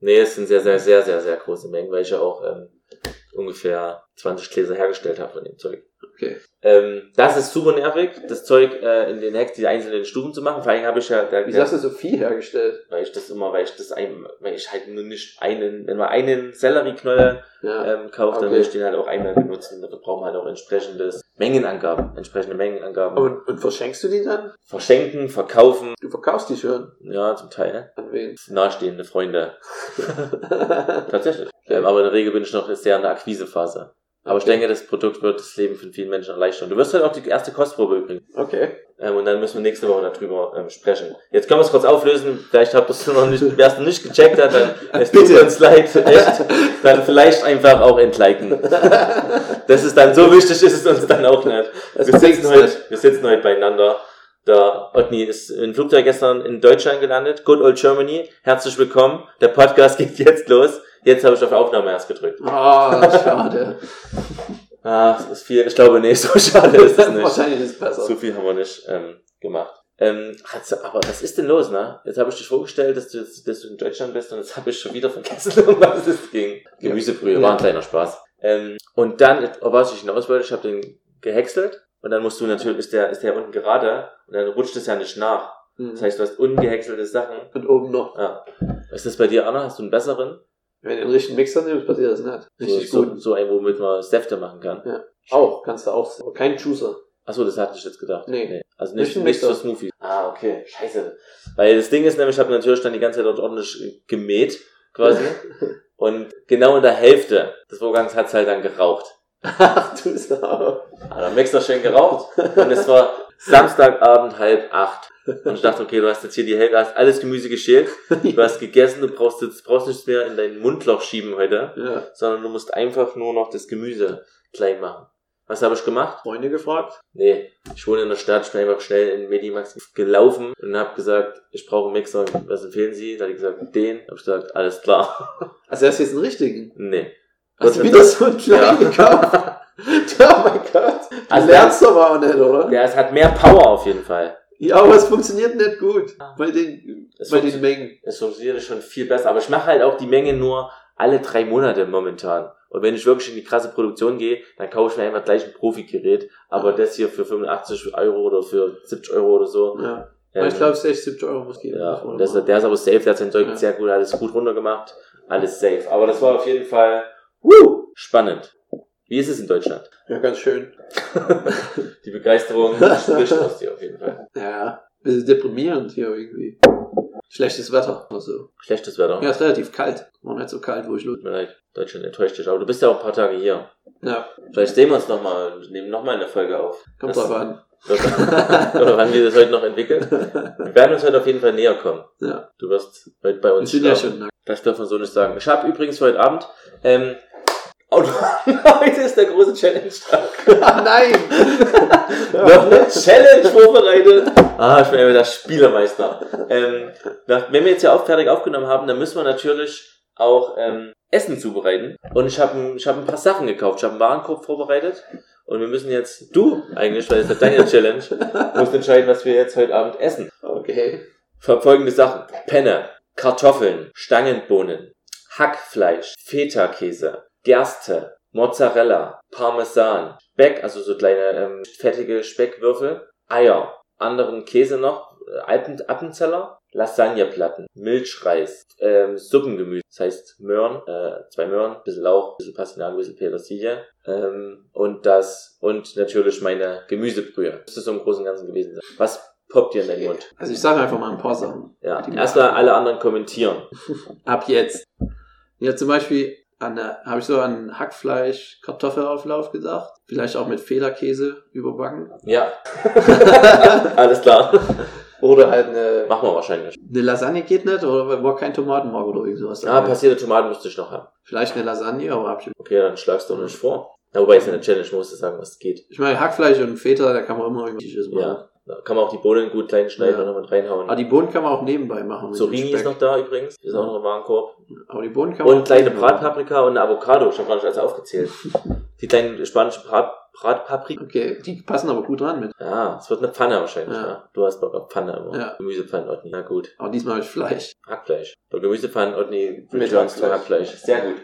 [0.00, 2.68] Nee, es sind sehr, sehr, sehr, sehr, sehr große Mengen, weil ich ja auch ähm,
[3.34, 5.84] ungefähr 20 Gläser hergestellt habe von dem Zeug.
[6.22, 6.36] Okay.
[6.62, 10.42] Ähm, das ist super nervig, das Zeug äh, in den Hacks, die einzelnen Stufen zu
[10.42, 10.62] machen.
[10.62, 12.84] Vor allem habe ich ja, da, Wie hast du so viel hergestellt?
[12.90, 15.96] weil ich das immer, weil ich das ein, weil ich halt nur nicht einen, wenn
[15.96, 17.94] man einen Sellerieknolle Ja.
[17.94, 18.56] ähm, kauft, dann Okay.
[18.56, 19.80] will ich den halt auch einmal benutzen.
[19.80, 23.16] Dafür brauchen wir halt auch entsprechendes Mengenangaben, entsprechende Mengenangaben.
[23.16, 24.52] Und, und verschenkst du die dann?
[24.66, 26.92] Verschenken, verkaufen, Du verkaufst die schon.
[27.00, 27.92] ja, zum Teil.
[27.96, 28.36] An wen?
[28.48, 29.54] Nahestehende Freunde.
[31.10, 31.48] Tatsächlich.
[31.66, 33.92] Ähm, aber in der Regel bin ich noch sehr in der Akquisephase.
[34.22, 36.68] Aber ich denke, das Produkt wird das Leben von vielen Menschen erleichtern.
[36.68, 38.22] Du wirst halt auch die erste Kostprobe übrigens.
[38.36, 38.76] Okay.
[38.98, 41.16] Ähm, und dann müssen wir nächste Woche darüber ähm, sprechen.
[41.30, 42.44] Jetzt können wir es kurz auflösen.
[42.50, 45.26] Vielleicht habt ihr es noch nicht, wer es noch nicht gecheckt hat, dann es tut
[45.26, 45.42] Bitte.
[45.42, 46.44] uns leid, echt.
[46.82, 48.58] Dann vielleicht einfach auch entliken.
[49.66, 51.70] Das ist dann so wichtig, ist es uns dann auch nicht.
[51.94, 52.90] Wir sitzen, heute, nicht.
[52.90, 54.00] wir sitzen heute beieinander.
[54.46, 57.44] Der Otni ist im Flugzeug gestern in Deutschland gelandet.
[57.44, 58.28] Good old Germany.
[58.42, 59.24] Herzlich willkommen.
[59.40, 60.80] Der Podcast geht jetzt los.
[61.04, 62.40] Jetzt habe ich auf Aufnahme erst gedrückt.
[62.44, 63.78] Ah, schade.
[64.82, 65.66] Ah, das ist viel.
[65.66, 67.22] Ich glaube, nee, so schade ist es nicht.
[67.22, 68.00] Wahrscheinlich ist es besser.
[68.00, 69.74] So viel haben wir nicht ähm, gemacht.
[69.98, 72.00] Ähm, hat's- aber was ist denn los, ne?
[72.06, 74.56] Jetzt habe ich dich vorgestellt, dass du, jetzt- dass du in Deutschland bist und jetzt
[74.56, 76.62] habe ich schon wieder vergessen, um was es ging.
[76.80, 77.42] Gemüsebrühe, Ja.
[77.42, 78.22] war ein kleiner Spaß.
[78.40, 82.46] Ähm, und dann, was ich hinaus wollte, ich habe den gehäckselt und dann musst du
[82.46, 85.52] natürlich, ist der, ist der unten gerade und dann rutscht es ja nicht nach.
[85.76, 85.92] Hm.
[85.92, 87.36] Das heißt, du hast ungehäckselte Sachen.
[87.54, 88.16] Und oben noch.
[88.18, 88.44] Ja.
[88.92, 89.64] Ist das bei dir, Anna?
[89.64, 90.40] Hast du einen besseren?
[90.82, 92.48] Wenn du den richtigen Mixer nimmst, passiert das nicht.
[92.60, 93.14] Richtig so, gut.
[93.14, 94.82] So, so ein, womit man Säfte machen kann.
[95.30, 96.20] Auch, kannst du auch.
[96.20, 96.96] Aber kein Juicer.
[97.24, 98.28] Achso, das hatte ich jetzt gedacht.
[98.28, 98.62] Nee.
[98.76, 99.54] Also nicht, Nicht nicht für.
[99.54, 99.90] Smoothies.
[99.98, 100.64] Ah, okay.
[100.66, 101.16] Scheiße.
[101.56, 104.00] Weil das Ding ist nämlich, ich habe natürlich dann die ganze Zeit dort ordentlich äh,
[104.06, 104.58] gemäht,
[104.94, 105.22] quasi.
[105.96, 109.06] und genau in der Hälfte des Vorgangs hat's halt dann geraucht.
[109.42, 110.82] Ach, du Sau.
[111.10, 112.36] Hat der Mixer schön geraucht.
[112.38, 115.08] Und es war, Samstagabend halb acht.
[115.26, 118.36] Und ich dachte, okay, du hast jetzt hier die Hälfte, hast alles Gemüse geschält, du
[118.42, 122.06] hast gegessen, du brauchst jetzt brauchst nichts mehr in dein Mundloch schieben heute, Ja.
[122.14, 125.06] sondern du musst einfach nur noch das Gemüse klein machen.
[125.46, 126.20] Was habe ich gemacht?
[126.22, 127.00] Freunde gefragt?
[127.12, 130.94] Nee, ich wohne in der Stadt, ich bin einfach schnell in Medimax gelaufen und habe
[130.94, 133.16] gesagt, ich brauche einen Mixer, was empfehlen Sie?
[133.16, 134.00] Da hat die gesagt, den.
[134.06, 135.54] Hab ich gesagt, alles klar.
[135.68, 136.72] Also hast du jetzt einen richtigen?
[136.76, 137.12] Nee.
[137.60, 139.34] Hast du sei wieder so einen kleinen gekauft?
[140.20, 141.00] oh mein Gott.
[141.10, 142.68] Du Also lernst aber auch nicht, oder?
[142.68, 144.36] Der es hat mehr Power auf jeden Fall.
[144.58, 146.16] Ja, aber es funktioniert nicht gut.
[146.36, 147.98] Bei den, Es bei den Mengen.
[148.02, 151.44] Es funktioniert schon viel besser, aber ich mache halt auch die Menge nur alle drei
[151.46, 152.50] Monate momentan.
[152.68, 155.44] Und wenn ich wirklich in die krasse Produktion gehe, dann kaufe ich mir einfach gleich
[155.44, 156.28] ein Profi-Gerät.
[156.50, 159.78] Aber das hier für 85 Euro oder für 70 Euro oder so.
[159.82, 160.08] Ja.
[160.34, 161.78] ähm, ich glaube, 60, 70 Euro muss gehen.
[161.78, 163.56] Ja, und das, der ist aber safe, der hat sein Zeug Ja.
[163.56, 164.94] sehr gut, alles gut runtergemacht,
[165.28, 165.84] alles safe.
[165.90, 167.02] Aber das war auf jeden Fall
[167.40, 168.54] woo, spannend.
[169.06, 169.90] Wie ist es in Deutschland?
[170.08, 170.72] ja, ganz schön.
[172.04, 174.28] Die Begeisterung spricht aus dir auf jeden Fall.
[174.36, 176.58] Ja, bisschen deprimierend hier irgendwie.
[177.28, 178.50] Schlechtes Wetter oder so.
[178.60, 179.20] Schlechtes Wetter.
[179.22, 180.10] Ja, ist relativ kalt.
[180.22, 181.18] War nicht so kalt, wo ich los.
[181.22, 182.48] Leid, Deutschland enttäuscht dich.
[182.48, 183.68] Aber du bist ja auch ein paar Tage hier.
[184.02, 186.84] Ja, Vielleicht sehen wir uns nochmal und nehmen nochmal eine Folge auf.
[186.98, 187.60] kommt drauf an.
[187.88, 190.06] Oder wann wir das heute noch entwickeln.
[190.10, 192.04] Wir werden uns heute auf jeden Fall näher kommen.
[192.20, 192.50] Ja.
[192.58, 194.29] Du wirst heute bei Wir uns sind ja schon nackt.
[194.44, 195.34] Das darf man so nicht sagen.
[195.36, 196.48] Ich habe übrigens heute Abend,
[196.82, 197.16] ähm,
[197.90, 198.02] oh,
[198.80, 200.30] heute ist der große Challenge-Tag.
[200.84, 201.12] Nein!
[202.32, 204.32] Noch eine Challenge vorbereitet.
[204.58, 206.20] Ah, ich bin ja wieder Spielermeister.
[206.48, 206.90] Ähm,
[207.26, 211.38] wenn wir jetzt ja auch fertig aufgenommen haben, dann müssen wir natürlich auch ähm, Essen
[211.38, 211.96] zubereiten.
[212.14, 213.78] Und ich habe ich hab ein paar Sachen gekauft.
[213.78, 215.04] Ich habe einen Warenkorb vorbereitet.
[215.44, 218.02] Und wir müssen jetzt, du eigentlich, weil es ist deine Challenge,
[218.54, 220.30] musst entscheiden, was wir jetzt heute Abend essen.
[220.42, 221.00] Okay.
[221.40, 222.22] Folgende Sachen.
[222.46, 224.92] Penne, Kartoffeln, Stangenbohnen,
[225.36, 234.78] Hackfleisch, Feta-Käse, Gerste, Mozzarella, Parmesan, Speck, also so kleine ähm, fettige Speckwürfel, Eier, anderen Käse
[234.78, 242.04] noch, äh, Alpen, Appenzeller, Lasagneplatten, Milchreis, ähm, Suppengemüse, das heißt Möhren, äh, zwei Möhren, bisschen
[242.04, 247.62] Lauch, bisschen Pastinaken, bisschen Petersilie ähm, und das und natürlich meine Gemüsebrühe.
[247.66, 248.78] Das ist so im Großen und Ganzen gewesen.
[248.98, 250.30] Was poppt dir in den Mund?
[250.36, 251.76] Also ich sage einfach mal ein paar Sachen.
[251.82, 253.56] Ja, erstmal alle anderen kommentieren.
[254.24, 254.84] Ab jetzt.
[255.58, 259.92] Ja, zum Beispiel an der- habe ich so an Hackfleisch, Kartoffelauflauf gedacht.
[260.06, 262.10] Vielleicht auch mit Federkäse überbacken.
[262.24, 262.52] Ja.
[263.96, 264.52] Alles klar.
[265.20, 266.76] Oder halt eine, Machen wir wahrscheinlich.
[266.88, 269.64] eine Lasagne geht nicht, oder war kein Tomatenmark oder irgend sowas.
[269.66, 271.08] Ah, passierte Tomaten müsste ich noch haben.
[271.24, 272.50] Vielleicht eine Lasagne, aber hab ich.
[272.58, 273.94] Okay, dann schlagst du nicht vor.
[274.14, 275.84] Ja, wobei es eine Challenge, muss sagen, was geht.
[275.88, 278.20] Ich meine, Hackfleisch und Feta, da kann man immer irgendwas machen.
[278.22, 278.49] Ja.
[278.70, 280.30] Da kann man auch die Bohnen gut klein schneiden Ja.
[280.30, 280.86] und mit reinhauen.
[280.86, 282.28] Aber die Bohnen kann man auch nebenbei machen.
[282.30, 283.56] mit Zucchini ist noch da übrigens.
[283.60, 284.54] Ist auch noch im Warenkorb.
[284.88, 285.90] Aber die Bohnen kann man Und auch kleine.
[285.90, 287.28] Bratpaprika und eine Avocado.
[287.30, 288.30] Ich habe gar nicht alles aufgezählt.
[289.00, 291.04] Die kleinen spanischen Brat Bratpaprika.
[291.04, 292.52] Okay, die passen aber gut dran mit.
[292.60, 293.96] Ja, es wird eine Pfanne wahrscheinlich.
[293.96, 294.06] Ja.
[294.06, 294.28] Ja.
[294.32, 295.36] Du hast Bock auf Pfanne immer.
[295.38, 295.54] Ja.
[295.58, 296.30] Gemüsepfannen, Otni.
[296.32, 296.70] Na gut.
[296.78, 297.72] Aber diesmal habe ich Fleisch.
[297.86, 298.34] Hackfleisch.
[298.50, 300.30] Bei Gemüsepfannen, Otni, Mit to Hackfleisch.
[300.32, 300.68] Hackfleisch.
[300.76, 301.16] Sehr gut.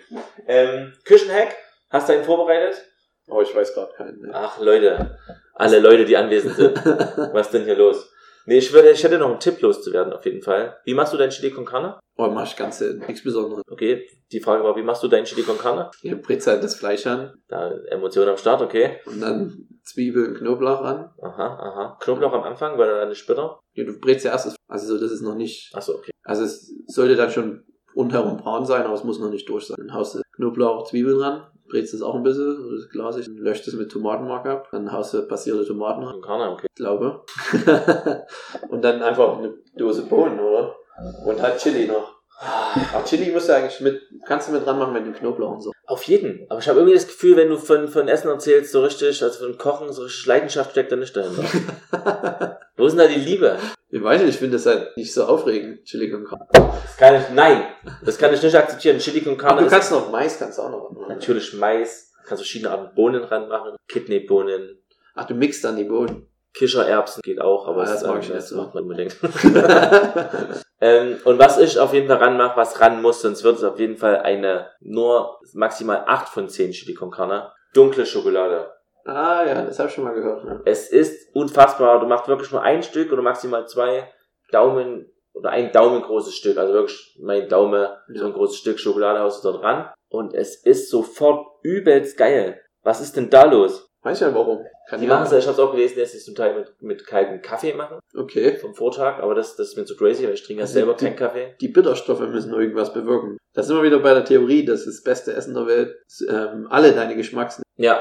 [0.47, 1.55] Ähm, Küchenhack.
[1.91, 2.83] Hast du einen vorbereitet?
[3.29, 4.21] Oh, ich weiß gerade keinen.
[4.21, 4.31] Ne?
[4.35, 5.19] Ach, Leute.
[5.57, 6.85] Alle Leute, die anwesend sind.
[7.33, 8.13] Was ist denn hier los?
[8.45, 10.77] Nee, ich, würde, ich hätte noch einen Tipp loszuwerden, auf jeden Fall.
[10.85, 11.99] Wie machst du dein Chili con Carne?
[12.17, 13.05] Oh, mach ich ganz selten.
[13.05, 13.63] Nichts Besonderes.
[13.69, 15.91] Okay, die Frage war, wie machst du dein Chili con Carne?
[16.03, 19.01] Ihr brätst halt das Fleisch an Da, Emotionen am Start, okay.
[19.07, 21.11] und dann Zwiebeln, Knoblauch an.
[21.21, 21.99] Aha, aha.
[22.01, 23.59] Knoblauch am Anfang, weil dann nicht bitter.
[23.73, 26.13] Ja, du brätst ja erst das, also so, das ist noch nicht, Achso, okay.
[26.23, 27.65] also es sollte dann schon
[27.97, 29.77] rundherum braun sein, aber es muss noch nicht durch sein.
[29.79, 33.67] Dann haust du Knoblauch, Zwiebeln ran, brätst es auch ein bisschen, das glasig, dann löscht
[33.67, 36.67] es mit Tomatenmark ab, dann haust du passierte Tomaten ran, Con Carne, okay.
[36.75, 37.23] glaube.
[38.69, 40.77] und dann einfach eine Dose Bohnen, oder?
[41.25, 42.17] Und halt Chili noch.
[42.39, 45.63] Ach, Chili musst du eigentlich mit, kannst du mit dran machen mit dem Knoblauch und
[45.63, 45.73] so.
[45.87, 46.47] Auf jeden.
[46.51, 49.45] Aber ich habe irgendwie das Gefühl, wenn du von, von Essen erzählst, so richtig, also
[49.45, 51.45] von Kochen, so richtig Leidenschaft steckt da nicht dahinter.
[52.77, 53.57] Wo ist denn da die Liebe?
[53.89, 56.47] Ich weiß nicht, ich finde das halt nicht so aufregend, Chili con Carne.
[56.53, 57.65] Das kann ich, nein.
[58.05, 58.99] Das kann ich nicht akzeptieren.
[58.99, 61.09] Chili con Carne Aber du kannst noch Mais, kannst du auch noch machen.
[61.09, 62.13] natürlich Mais.
[62.27, 63.77] Kannst verschiedene Arten Bohnen ranmachen.
[63.89, 64.83] Kidneybohnen.
[65.15, 66.27] Ach, du mixt dann die Bohnen.
[66.53, 68.61] Kichererbsen geht auch, aber Ah, das ist, mag ähm, ich nicht das so.
[68.73, 69.17] unbedingt.
[70.81, 73.79] ähm, und was ich auf jeden Fall ranmache, was ran muss, sonst wird es auf
[73.79, 77.53] jeden Fall eine nur maximal 8 von 10 Chili con Carne.
[77.75, 78.71] Dunkle Schokolade.
[79.07, 80.45] Ah ja, das habe ich schon mal gehört.
[80.45, 80.61] Ne?
[80.65, 82.01] Es ist unfassbar.
[82.01, 84.11] Du machst wirklich nur ein Stück oder maximal zwei
[84.53, 86.57] Daumen oder ein Daumen großes Stück.
[86.59, 89.91] Also wirklich mein Daumen, so ein großes Stück Schokolade haust du dort ran.
[90.09, 92.61] Und es ist sofort übelst geil.
[92.83, 93.83] Was ist denn da los?
[94.03, 94.65] Weiß ja warum.
[94.89, 96.55] Kann Die ja- machen es, ich habe es auch gelesen, dass sie es zum Teil
[96.55, 98.55] mit, mit kaltem Kaffee machen Okay.
[98.57, 100.95] vom Vortag, aber das, das ist mir zu crazy, weil ich trinke ja Also selber
[100.95, 101.57] die- keinen Kaffee.
[101.61, 103.37] Die Bitterstoffe müssen irgendwas bewirken.
[103.53, 105.97] Das sind wir wieder bei der Theorie, dass das beste Essen der Welt
[106.29, 107.61] ähm, alle deine Geschmacks.
[107.75, 108.01] Ja,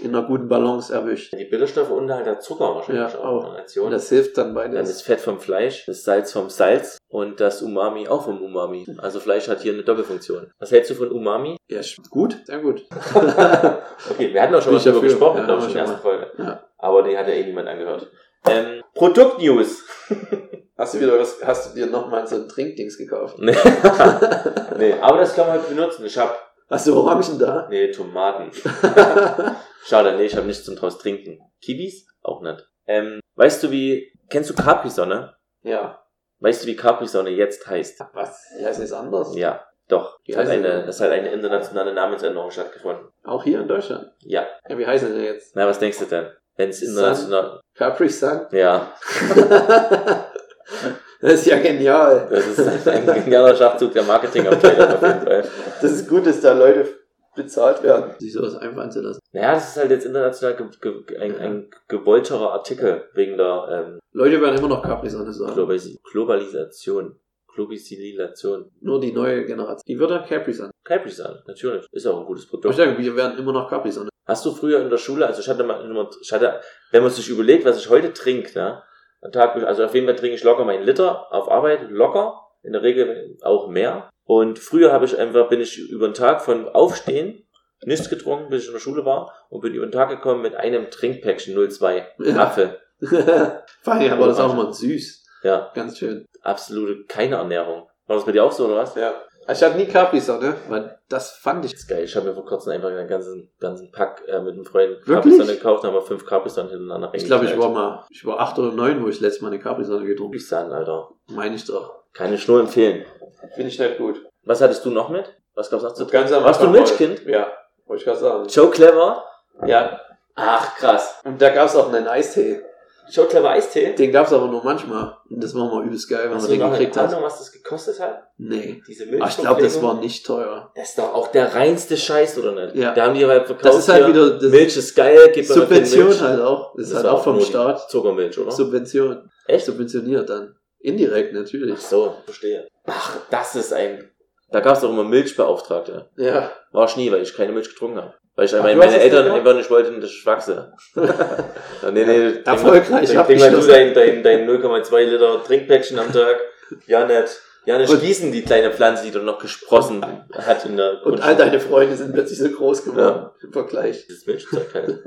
[0.00, 1.32] in einer guten Balance erwischt.
[1.38, 3.44] Die Bitterstoffe und halt der Zucker wahrscheinlich Ja, auch.
[3.56, 3.90] auch.
[3.90, 4.88] das hilft dann Dann beides.
[4.88, 8.86] das Fett vom Fleisch, das Salz vom Salz und das Umami auch vom Umami.
[8.98, 10.50] Also Fleisch hat hier eine Doppelfunktion.
[10.58, 11.56] Was hältst du von Umami?
[11.68, 11.80] Ja,
[12.10, 12.84] gut, sehr gut.
[14.10, 16.30] Okay, wir hatten auch schon mal darüber gesprochen, Ja, glaube ich, in der ersten Folge.
[16.38, 16.62] Ja.
[16.78, 18.10] Aber die hat ja eh niemand angehört.
[18.48, 19.84] Ähm, Produktnews.
[20.78, 23.36] Hast du wieder was, hast du dir nochmal so ein Trinkdings gekauft?
[23.40, 23.52] nee.
[24.78, 26.06] nee, aber das kann man halt benutzen.
[26.06, 26.38] Ich hab,
[26.70, 27.66] Hast du Orangen da?
[27.68, 28.52] nee, Tomaten.
[29.84, 31.38] Schade, nee, ich habe nichts zum draus trinken.
[31.62, 32.06] Kiwis?
[32.22, 32.66] Auch nicht.
[32.86, 35.34] Ähm, weißt du wie, kennst du Capri-Sonne?
[35.62, 36.02] ja.
[36.40, 38.00] Weißt du, wie Capri-Sonne jetzt heißt?
[38.12, 38.40] Was?
[38.60, 39.34] Die heißen jetzt anders?
[39.34, 40.18] Ja, doch.
[40.24, 43.08] Wie Es hat, eine, es hat eine internationale Namensänderung stattgefunden.
[43.24, 44.12] Auch hier in Deutschland?
[44.20, 44.46] Ja.
[44.68, 45.56] Ja, wie heißen die jetzt?
[45.56, 46.28] Na, was denkst du denn?
[46.56, 47.60] Wenn es international...
[47.74, 48.46] Capri Sun?
[48.52, 48.92] Ja,
[51.20, 52.28] das ist ja genial.
[52.30, 55.44] das ist ein genialer Schachzug der Marketingabteilung auf jeden Fall.
[55.82, 56.86] Das ist gut, dass da Leute
[57.36, 59.20] bezahlt werden, sich sowas einfallen zu lassen.
[59.32, 63.98] Naja, das ist halt jetzt international ge ge ein, ein gewollterer Artikel wegen der ähm,
[64.12, 65.54] Leute werden immer noch Capri Sonne sagen.
[65.54, 67.18] Globalis Globalisation.
[67.54, 68.70] Globalisation.
[68.80, 69.82] Nur die neue Generation.
[69.86, 70.70] Die wird dann Capri Sun.
[70.84, 71.86] Capri Sun, natürlich.
[71.92, 72.74] Ist auch ein gutes Ich Produkt.
[72.76, 74.08] sage, wir werden immer noch Capri Sonne.
[74.26, 76.60] Hast du früher in der Schule, also ich hatte mal, immer- ich hatte,
[76.92, 78.82] wenn man sich überlegt, was ich heute trinke, ne,
[79.22, 82.72] am Tag, also auf jeden Fall trinke ich locker meinen Liter auf Arbeit, locker, in
[82.72, 84.10] der Regel auch mehr.
[84.28, 87.48] Und früher habe ich einfach, bin ich über den Tag von Aufstehen,
[87.86, 90.54] nichts getrunken, bis ich in der Schule war, und bin über den Tag gekommen mit
[90.54, 92.36] einem Trinkpäckchen 02 Ja.
[92.36, 92.78] Apfel.
[93.80, 95.24] Vor allem aber das ist auch immer süß.
[95.44, 96.26] Ja, Ganz schön.
[96.42, 97.88] absolute keine Ernährung.
[98.06, 98.94] War das bei dir auch so, oder was?
[98.96, 99.14] Ja.
[99.50, 101.72] Ich hatte nie Capri Sonne, weil das fand ich.
[101.72, 102.04] Das ist geil.
[102.04, 105.02] Ich habe mir vor kurzem einfach einen ganzen, ganzen Pack äh, mit einem Freund?
[105.06, 108.58] Capri-Sonne gekauft, haben wir fünf Capri-Sonne hintereinander Ich glaube, ich war mal, ich war acht
[108.58, 111.08] oder neun, wo ich das letzte Mal eine Capri Sonne getrunken Ich sagen, Alter.
[111.28, 111.98] Meine ich doch.
[112.12, 113.04] Kann ich nur empfehlen.
[113.54, 114.24] Finde ich nicht gut.
[114.44, 115.32] Was hattest du noch mit?
[115.54, 117.22] Was gab's noch zu Ganz am Warst du Milchkind?
[117.26, 117.48] Ja,
[117.86, 118.46] wollte ich gerade sagen.
[118.48, 119.24] Joe Clever?
[119.66, 120.00] Ja.
[120.34, 121.16] Ach, krass.
[121.24, 122.62] Und da gab es auch einen Eistee.
[123.10, 123.94] Joe Clever Eistee?
[123.94, 125.16] Den gab es aber nur manchmal.
[125.30, 127.08] Und das war mal übelst geil, wenn Hast man du den gekriegt hat.
[127.08, 128.22] Ahnung, was das gekostet hat?
[128.36, 128.82] Nee.
[128.86, 129.22] Diese Milch.
[129.22, 130.70] Ach, ich glaube, das war nicht teuer.
[130.76, 132.76] Das ist doch auch der reinste Scheiß, oder nicht?
[132.76, 132.92] Ja.
[132.94, 133.64] Da haben die halt verkauft.
[133.64, 136.20] Das ist halt wieder das Milch ist geil, gib mir dafür Subvention Milch.
[136.20, 136.74] halt auch.
[136.76, 137.90] Das ist Das halt war auch vom Staat.
[137.90, 138.50] Zuckermilch, oder?
[138.50, 139.30] Subvention.
[139.46, 139.64] Echt?
[139.64, 140.54] Subventioniert dann.
[140.80, 141.74] Indirekt natürlich.
[141.76, 142.68] Ach so, verstehe.
[142.86, 144.10] Ach, das ist ein...
[144.50, 146.08] Da gab's doch immer Milchbeauftragte.
[146.16, 146.52] Ja.
[146.72, 148.14] War ich nie, weil ich keine Milch getrunken habe.
[148.34, 150.72] Weil ich Ach, meine, meine es Eltern nicht einfach nicht wollten, dass ich wachse.
[150.94, 156.12] Ja, nee, nee, Erfolgreich Trink, trink mal du dein, dein, dein 0,2 Liter Trinkpäckchen am
[156.12, 156.38] Tag.
[156.86, 157.40] Ja, nicht.
[157.66, 160.02] Ja, nicht gießen die kleine Pflanze, die du noch gesprossen
[160.32, 163.30] hat in der Und all deine Freunde sind plötzlich so groß geworden.
[163.42, 164.06] Im Vergleich.
[164.06, 165.00] Dieses Milchzeug halt.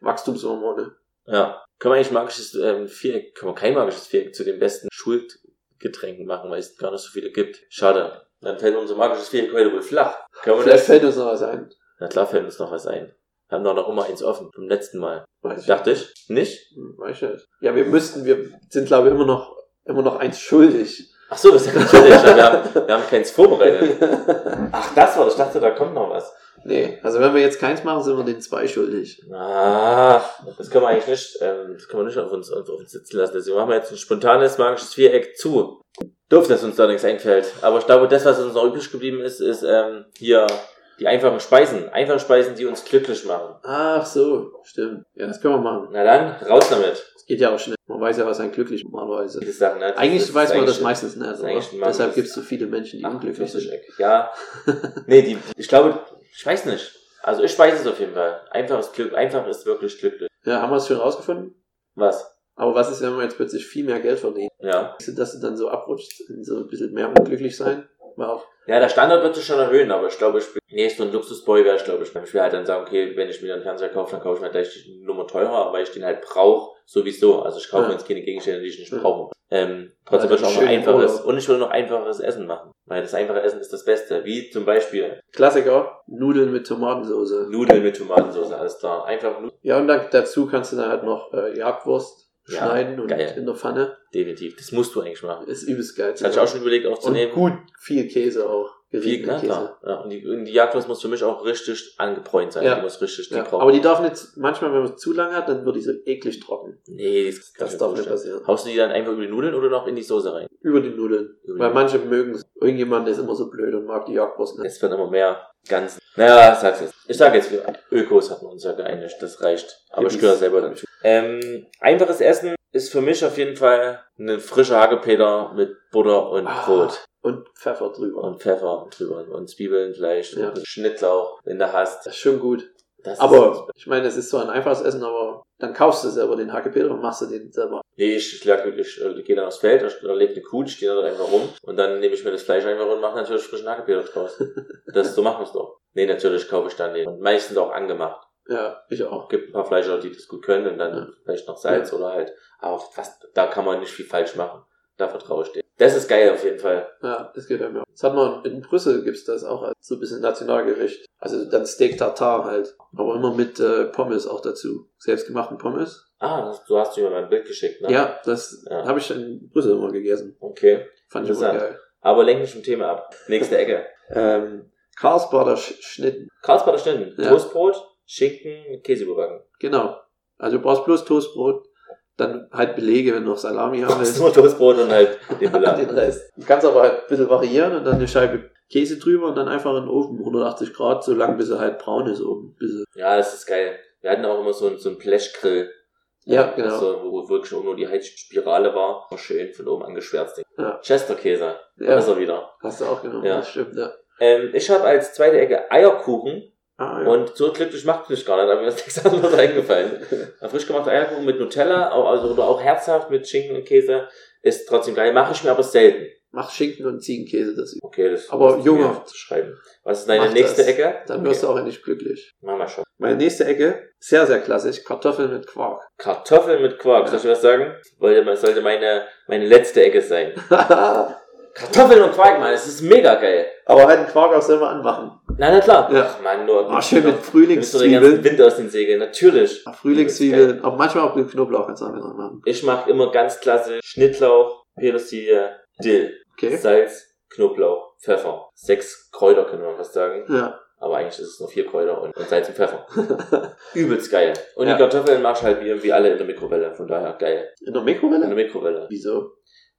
[0.00, 0.92] Wachstumshormone.
[1.26, 1.62] Ja.
[1.78, 6.26] Können wir eigentlich magisches ähm, Viereck, können wir kein magisches Viereck zu den besten Schulgetränken
[6.26, 7.62] machen, weil es gar nicht so viele gibt.
[7.68, 8.22] Schade.
[8.40, 10.16] Dann fällt unser magisches Viereck heute wohl flach.
[10.42, 11.70] Können Vielleicht fällt uns noch was ein.
[11.98, 13.14] Na klar fällt uns noch was ein.
[13.48, 14.50] Wir haben doch noch immer eins offen.
[14.54, 15.24] Vom letzten Mal.
[15.42, 16.12] Weiß ich Dachte ich.
[16.28, 16.74] Nicht?
[16.74, 17.46] Hm, Weiß ich nicht.
[17.60, 21.12] Ja, wir müssten, wir sind glaube ich immer noch, immer noch eins schuldig.
[21.28, 22.22] Ach so, das ist ja natürlich.
[22.22, 23.96] wir, haben, wir haben keins vorbereitet.
[24.72, 25.34] Ach, das war das.
[25.34, 26.32] Ich dachte, da kommt noch was.
[26.64, 29.22] nee, also wenn wir jetzt keins machen, sind wir den zwei schuldig.
[29.34, 30.24] Ach,
[30.56, 33.16] das können wir eigentlich nicht, ähm, das können wir nicht auf uns, auf uns sitzen
[33.16, 33.34] lassen.
[33.34, 35.80] Deswegen machen wir jetzt ein spontanes magisches Viereck zu.
[36.28, 37.46] Doof, dass uns da nichts einfällt.
[37.62, 40.46] Aber ich glaube, das, was uns noch übrig geblieben ist, ist ähm, hier
[40.98, 41.88] die einfachen Speisen.
[41.90, 43.56] Einfache Speisen, die uns glücklich machen.
[43.62, 45.04] Ach so, stimmt.
[45.14, 45.88] Ja, das können wir machen.
[45.92, 47.04] Na dann, raus damit.
[47.14, 47.76] Das geht ja auch schnell.
[47.86, 49.40] Man weiß ja, was ein glücklich normalerweise.
[49.40, 49.88] Diese Sachen, ne?
[49.88, 52.42] Das Eigentlich ist weiß man eigentlich das meistens nicht, ist Mann, Deshalb gibt es so
[52.42, 53.98] viele Menschen, die unglücklich 48 sind.
[53.98, 54.32] Ja.
[55.06, 56.00] nee, die, ich glaube,
[56.34, 56.92] ich weiß nicht.
[57.22, 58.40] Also ich weiß es auf jeden Fall.
[58.50, 60.28] Einfach ist Glück, einfach ist wirklich glücklich.
[60.44, 61.54] Ja, haben wir es schon rausgefunden?
[61.94, 62.36] Was?
[62.54, 64.50] Aber was ist, wenn man jetzt plötzlich viel mehr Geld verdient?
[64.60, 64.96] Ja.
[65.14, 67.88] Dass du dann so abrutscht, so ein bisschen mehr unglücklich sein?
[68.16, 68.46] War auch.
[68.66, 71.12] Ja, der Standard wird sich schon erhöhen, aber ich glaube, ich bin, nee, so ein
[71.12, 72.14] Luxusboy wäre ich, glaube ich.
[72.14, 74.42] Ich will halt dann sagen, okay, wenn ich mir einen Fernseher kaufe, dann kaufe ich
[74.42, 77.42] mir gleich die Nummer teurer, weil ich den halt brauche, sowieso.
[77.42, 77.88] Also ich kaufe Ja.
[77.88, 79.30] mir jetzt keine Gegenstände, die ich nicht brauche.
[79.48, 81.26] Ähm, trotzdem Also würde ich auch noch einfaches, Urlaub.
[81.26, 82.72] und ich will noch einfaches Essen machen.
[82.86, 84.24] Weil das einfache Essen ist das Beste.
[84.24, 87.48] Wie zum Beispiel Klassiker, Nudeln mit Tomatensauce.
[87.48, 89.04] Nudeln mit Tomatensauce, alles klar.
[89.06, 89.52] Einfach Nudeln.
[89.62, 93.34] Ja, und dann dazu kannst du dann halt noch äh, Jagdwurst Ja, schneiden und geil.
[93.36, 93.96] in der Pfanne.
[94.14, 94.56] Definitiv.
[94.56, 95.48] Das musst du eigentlich machen.
[95.48, 96.12] Ist übelst geil.
[96.12, 97.32] Das hatte ich auch schon überlegt Und aufzunehmen.
[97.32, 98.75] gut viel Käse auch.
[98.90, 99.78] Viel, na klar.
[99.84, 102.64] Ja, und, die, die Jagdwurst muss für mich auch richtig angebräunt sein.
[102.64, 102.76] Ja.
[102.76, 105.48] Die muss richtig Ja, aber die darf nicht, manchmal, wenn man es zu lange hat,
[105.48, 106.78] dann wird die so eklig trocken.
[106.86, 108.46] Nee, das, Das darf nicht passieren.
[108.46, 110.46] Haust du die dann einfach über die Nudeln oder noch in die Soße rein?
[110.60, 111.36] Über die Nudeln.
[111.44, 112.42] Über Weil manche mögen es.
[112.60, 114.68] Irgendjemand ist immer so blöd und mag die Jagdwurst nicht.
[114.68, 115.98] Es wird immer mehr ganz.
[116.14, 116.94] Naja, sag's jetzt.
[117.08, 117.50] Ich sag jetzt,
[117.90, 119.16] Ökos hatten uns ja geeinigt.
[119.20, 119.84] Das reicht.
[119.90, 120.86] Aber ich gehöre selber dazu.
[121.02, 126.46] Ähm, einfaches Essen ist für mich auf jeden Fall ein frischer Hagepeter mit Butter und
[126.46, 126.64] Ah.
[126.64, 127.04] Brot.
[127.26, 128.22] Und Pfeffer drüber.
[128.22, 129.24] Und Pfeffer drüber.
[129.32, 130.34] Und Zwiebeln vielleicht.
[130.34, 130.50] Ja.
[130.50, 132.06] Und Schnittlauch, wenn du hast.
[132.06, 132.70] Das ist schon gut.
[133.02, 136.34] Das Aber ich meine, es ist so ein einfaches Essen, aber dann kaufst du selber
[136.36, 137.80] den Hackepeter und machst du den selber.
[137.96, 140.92] Nee, ich, ich, lag, ich, äh, gehe dann aufs Feld, da legt eine Kuh, stehe
[140.94, 143.68] da einfach rum und dann nehme ich mir das Fleisch einfach und mache natürlich frischen
[143.68, 144.42] Hackepeter draus.
[144.92, 145.78] das, so machen wir es doch.
[145.94, 147.06] Nee, natürlich kaufe ich dann den.
[147.06, 148.26] Und meistens auch angemacht.
[148.48, 149.28] Ja, ich auch.
[149.28, 151.08] Gibt ein paar Fleischer, die das gut können und dann Ja.
[151.24, 152.32] vielleicht noch Salz oder halt.
[152.58, 154.62] Aber fast, da kann man nicht viel falsch machen.
[154.96, 155.62] Da vertraue ich dir.
[155.78, 156.88] Das ist geil auf jeden Fall.
[157.02, 157.82] Ja, das gefällt mir.
[157.82, 157.86] auch.
[157.90, 161.04] Das hat man in Brüssel gibt's das auch als so ein bisschen Nationalgericht.
[161.18, 162.74] Also dann Steak Tartar halt.
[162.96, 164.88] Aber immer mit äh, Pommes auch dazu.
[164.98, 166.10] Selbstgemachten Pommes.
[166.18, 167.92] Ah, das, du hast mir mal ein Bild geschickt, ne?
[167.92, 168.86] Ja, das Ja.
[168.86, 170.36] habe ich in Brüssel immer gegessen.
[170.40, 170.86] Okay.
[171.08, 171.78] Fand ich immer geil.
[172.00, 173.14] Aber lenk nicht vom Thema ab.
[173.28, 173.86] Nächste Ecke.
[174.08, 174.70] Ähm,
[175.00, 176.28] Karlsbader Sch Schnitten.
[176.42, 177.20] Karlsbader Schnitten.
[177.20, 177.28] Ja.
[177.30, 177.74] Toastbrot,
[178.06, 179.40] Schinken, mit Käse überbacken.
[179.58, 179.96] Genau.
[180.38, 181.66] Also du brauchst bloß Toastbrot,
[182.16, 184.18] dann halt Belege, wenn du noch Salami haben willst.
[184.18, 185.76] nur Toastbrot und halt den Belag.
[185.76, 186.30] den Rest.
[186.36, 189.48] Du kannst aber halt ein bisschen variieren und dann eine Scheibe Käse drüber und dann
[189.48, 192.56] einfach in den Ofen, 180 Grad, so lang bis er halt braun ist oben.
[192.58, 193.78] Bis Ja, das ist geil.
[194.00, 195.70] Wir hatten auch immer so einen, so einen Blechgrill.
[196.24, 196.76] Ja, genau.
[196.76, 199.06] So, wo wirklich nur die Heizspirale war.
[199.08, 200.42] War Schön von oben angeschwärzt.
[200.58, 200.80] Ja.
[200.82, 201.44] Chesterkäse.
[201.78, 202.50] ja, Da ist er wieder.
[202.60, 203.24] hast du auch genommen.
[203.24, 203.36] Ja.
[203.36, 203.92] Das stimmt, ja.
[204.18, 206.52] Ähm, ich habe als zweite Ecke Eierkuchen.
[206.78, 207.08] Ah, ja.
[207.08, 209.98] Und so glücklich macht mich gar nicht, aber mir ist nichts anderes eingefallen.
[210.40, 214.08] Ein frisch gemachter Eierkuchen mit Nutella, also, oder auch herzhaft mit Schinken und Käse,
[214.42, 215.12] ist trotzdem geil.
[215.12, 216.06] Mache ich mir aber selten.
[216.32, 217.78] Mach Schinken und Ziegenkäse dazu.
[217.80, 219.00] Okay, das Aber Junge.
[219.06, 219.58] zu schreiben.
[219.84, 220.66] Was ist deine nächste das.
[220.66, 220.96] Ecke?
[221.06, 222.30] Dann wirst du auch endlich glücklich.
[222.42, 222.84] Machen wir schon.
[222.98, 225.82] Meine nächste Ecke, sehr, sehr klassisch, Kartoffeln mit Quark.
[225.96, 227.06] Kartoffeln mit Quark.
[227.06, 227.10] Ja.
[227.10, 227.74] Soll ich was sagen?
[227.98, 230.34] Wollte, sollte meine, meine letzte Ecke sein.
[231.58, 233.46] Kartoffeln und Quark, Mann, das ist mega geil.
[233.64, 235.10] aber halt den Quark auch selber anmachen.
[235.38, 235.90] Na, na klar.
[235.92, 236.10] Ja.
[236.10, 236.70] Ach, Mann, nur.
[236.70, 238.24] Ah, schön mit Nimmst du den ganzen Frühlingszwiebeln.
[238.24, 238.98] Wind aus den Segeln.
[239.00, 239.62] Natürlich.
[239.66, 242.42] Ah, Frühlingszwiebeln, aber manchmal auch mit Knoblauch mit dran machen.
[242.44, 246.56] Ich mache immer ganz klassisch Schnittlauch, Petersilie, Dill, Okay.
[246.56, 248.50] Salz, Knoblauch, Pfeffer.
[248.54, 250.24] Sechs Kräuter können wir fast sagen.
[250.28, 250.60] Ja.
[250.78, 252.86] Aber eigentlich ist es nur vier Kräuter und, und Salz und Pfeffer.
[253.74, 254.34] Übelst geil.
[254.56, 254.74] Und Ja.
[254.74, 256.74] die Kartoffeln machst halt wie, wie alle in der Mikrowelle.
[256.74, 257.48] Von daher geil.
[257.60, 258.34] In der In der Mikrowelle?
[258.34, 258.86] Mikrowelle.
[258.90, 259.32] Wieso?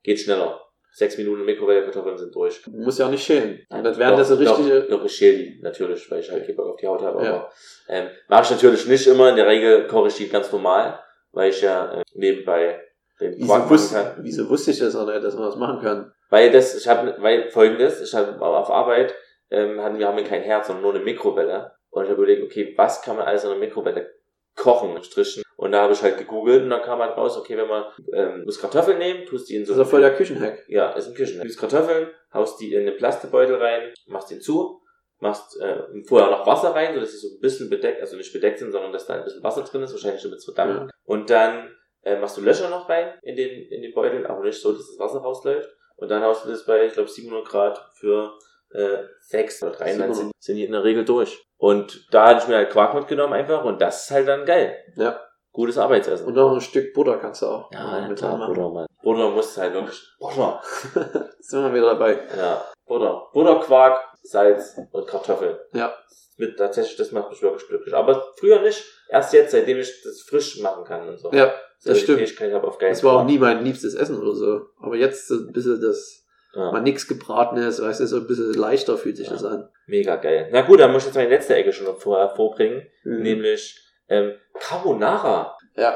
[0.04, 0.60] Geht schneller.
[0.98, 2.60] Sechs Minuten Mikrowelle, Kartoffeln sind durch.
[2.64, 3.64] Du musst ja auch nicht schälen.
[3.70, 4.82] Und das wären das so Doch, richtige.
[4.82, 7.24] Doch, doch, ich schäle die natürlich, weil ich halt Bock auf die Haut habe.
[7.24, 7.34] Ja.
[7.36, 7.52] Aber
[7.88, 9.30] ähm, mache ich natürlich nicht immer.
[9.30, 11.00] In der Regel koche ich die ganz normal,
[11.34, 12.82] weil ich ja äh, nebenbei
[13.20, 14.16] den Quark Wieso, machen wusste, kann.
[14.22, 16.12] wieso wusste ich das auch nicht, dass man das machen kann?
[16.32, 19.14] Weil das, ich habe, weil folgendes, ich habe auf Arbeit,
[19.52, 21.74] ähm, hatten wir haben wir kein Herz, sondern nur eine Mikrowelle.
[21.92, 24.16] Und ich habe überlegt, okay, was kann man alles in einer Mikrowelle
[24.56, 25.44] kochen, strichen?
[25.58, 28.44] Und da habe ich halt gegoogelt und dann kam halt raus, okay, wenn man, ähm,
[28.46, 30.64] musst Kartoffeln nehmen, tust die in so Das ist doch voll der Küchenhack.
[30.68, 31.42] ja, ist ein Küchen.
[31.42, 34.82] Du Kartoffeln, haust die in den Plastebeutel rein, machst den zu,
[35.20, 38.60] machst äh, vorher noch Wasser rein, sodass sie so ein bisschen bedeckt, also nicht bedeckt
[38.60, 40.94] sind, sondern dass da ein bisschen Wasser drin ist, wahrscheinlich damit es verdampft.
[41.06, 41.72] Und dann
[42.04, 44.88] äh, machst du Löcher noch rein in den, in den Beutel, aber nicht so, dass
[44.88, 45.70] das Wasser rausläuft.
[45.96, 48.38] Und dann haust du das bei, ich glaube, 700 Grad für
[48.72, 51.44] äh, sechs oder drei, dann sind, sind die in der Regel durch.
[51.58, 54.78] Und da hatte ich mir halt Quark mitgenommen einfach und das ist halt dann geil.
[54.96, 55.20] Ja.
[55.58, 56.28] Gutes Arbeitsessen.
[56.28, 58.48] Und noch ein Stück Butter kannst du auch ja, mit klar.
[58.48, 58.86] Butter, Mann.
[59.02, 60.62] Butter muss halt wirklich, Butter.
[61.40, 62.20] Sind wir wieder dabei.
[62.38, 63.24] Ja, Butter.
[63.34, 65.58] Butter, Quark, Salz und Kartoffeln.
[65.74, 65.96] Ja.
[66.38, 67.96] Mit tatsächlich, das macht mich wirklich glücklich.
[67.96, 68.84] Aber früher nicht.
[69.10, 71.32] Erst jetzt, seitdem ich das frisch machen kann und so.
[71.34, 72.20] Ja, so das stimmt.
[72.20, 72.90] Fähigkeit habe auf geil.
[72.92, 74.62] das war auch nie mein liebstes Essen oder so.
[74.80, 78.54] Aber jetzt so ein bisschen das, Ja, mal nix gebratenes, weißt du, so ein bisschen
[78.54, 79.34] leichter fühlt sich Ja.
[79.34, 79.68] das an.
[79.88, 80.50] mega geil.
[80.52, 82.86] Na gut, dann muss ich jetzt meine letzte Ecke schon noch vor, vorbringen.
[83.04, 83.24] Mhm.
[83.24, 85.56] Nämlich ähm, Carbonara.
[85.76, 85.96] Ja,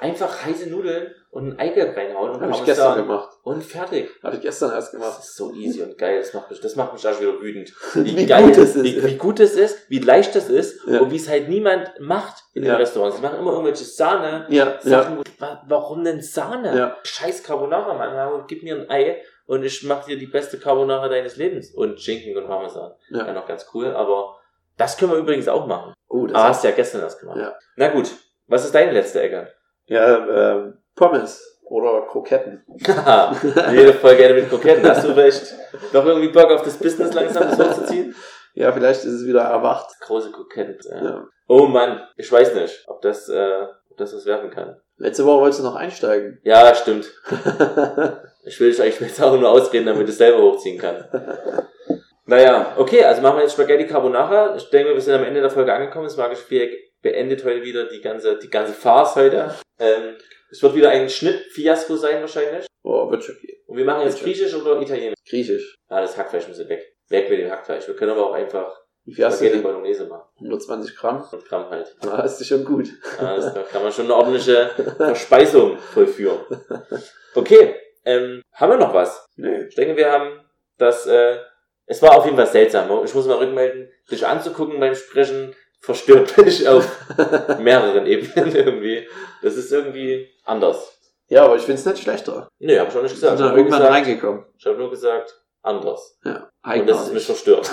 [0.00, 3.28] Einfach heiße Nudeln und ein Eigelb reinhauen und habe ich gestern gemacht.
[3.42, 4.08] Und fertig.
[4.22, 5.18] Habe ich gestern erst Das gemacht.
[5.18, 6.18] ist so easy und geil.
[6.20, 7.74] Das macht mich, das macht mich auch wieder wütend.
[7.94, 8.84] Wie geil, gut es ist.
[8.84, 11.00] Wie, wie gut es ist, wie leicht es ist Ja.
[11.00, 12.76] und wie es halt niemand macht in den Ja.
[12.78, 13.16] Restaurants.
[13.16, 16.74] Sie machen immer irgendwelche Sahne, Ja, ja, Sachen, wa- warum denn Sahne?
[16.78, 16.96] Ja.
[17.02, 18.44] Scheiß Carbonara, Mann.
[18.46, 21.74] Gib mir ein Ei und ich mach dir die beste Carbonara deines Lebens.
[21.74, 22.92] Und Schinken und Parmesan.
[23.10, 23.32] Ja, ja.
[23.34, 24.37] noch ganz cool, aber
[24.78, 25.92] das können wir übrigens auch machen.
[26.08, 27.38] Oh, das Ah, hast du ja gestern erst gemacht.
[27.38, 27.54] Ja.
[27.76, 28.10] Na gut,
[28.46, 29.52] was ist deine letzte Ecke?
[29.86, 32.64] Ja, ähm, Pommes oder Kroketten.
[32.86, 33.36] Haha,
[33.72, 34.88] Jede voll gerne mit Kroketten.
[34.88, 35.54] Hast du vielleicht
[35.92, 38.14] noch irgendwie Bock auf das Business langsam das hochzuziehen?
[38.54, 39.88] Ja, vielleicht ist es wieder erwacht.
[40.00, 40.78] Große Kroketten.
[40.90, 41.04] Ja.
[41.04, 41.24] Ja.
[41.46, 44.80] Oh Mann, ich weiß nicht, ob das, äh, ob das was werfen kann.
[44.96, 46.40] Letzte Woche wolltest du noch einsteigen.
[46.42, 47.06] Ja, stimmt.
[48.44, 51.04] Ich will dich eigentlich jetzt auch nur ausreden, damit ich es selber hochziehen kann.
[52.28, 54.54] Naja, okay, also machen wir jetzt Spaghetti Carbonara.
[54.54, 56.04] Ich denke, wir sind am Ende der Folge angekommen.
[56.04, 59.54] Das magische Viereck beendet heute wieder die ganze, die ganze Farce heute.
[59.78, 60.14] Ähm,
[60.50, 62.66] es wird wieder ein Schnittfiasko sein wahrscheinlich.
[62.82, 63.56] oh, wird schon gehen.
[63.66, 65.14] Und wir machen jetzt griechisch oder italienisch?
[65.26, 65.74] Griechisch.
[65.88, 66.92] Ah, das Hackfleisch muss weg.
[67.08, 67.88] Weg mit dem Hackfleisch.
[67.88, 69.72] Wir können aber auch einfach Wie viel hast du Spaghetti denn?
[69.72, 70.28] Bolognese machen.
[70.36, 71.24] 120 Gramm.
[71.32, 71.96] Und Gramm halt.
[72.02, 72.88] Da ist schon gut.
[73.18, 74.68] Ja, das, da kann man schon eine ordentliche
[74.98, 76.40] Verspeisung vollführen.
[77.34, 77.74] Okay,
[78.04, 79.24] ähm, haben wir noch was?
[79.36, 79.62] Nee.
[79.62, 80.44] Ich denke, wir haben
[80.76, 81.38] das, äh,
[81.88, 82.88] es war auf jeden Fall seltsam.
[83.04, 86.86] Ich muss mal rückmelden, dich anzugucken beim Sprechen, verstört bin ich auf
[87.60, 89.08] mehreren Ebenen irgendwie.
[89.42, 90.94] Das ist irgendwie anders.
[91.28, 92.48] Ja, aber ich finde es nicht schlechter.
[92.58, 93.36] Nee, hab ich auch nicht Ich gesagt.
[93.36, 94.44] bin Ich da habe nur, irgendwann gesagt- reingekommen.
[94.58, 96.18] ich hab nur gesagt, anders.
[96.24, 97.26] Ja, Und das ist mich eigenartig.
[97.26, 97.70] verstört.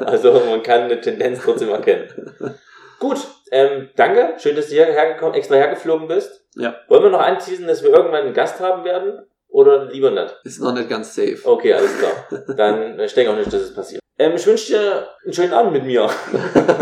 [0.06, 2.58] also man kann eine Tendenz trotzdem erkennen.
[2.98, 3.18] Gut,
[3.50, 4.34] ähm, danke.
[4.38, 6.44] Schön, dass du hierher gekommen, extra hergeflogen bist.
[6.54, 6.76] Ja.
[6.88, 9.26] Wollen wir noch anteasen, dass wir irgendwann einen Gast haben werden?
[9.52, 10.34] Oder lieber nicht?
[10.44, 11.38] Ist noch nicht ganz safe.
[11.44, 12.56] Okay, alles klar.
[12.56, 14.00] Dann, äh, ich denke auch nicht, dass es passiert.
[14.18, 16.08] Ähm, ich wünsche dir einen schönen Abend mit mir.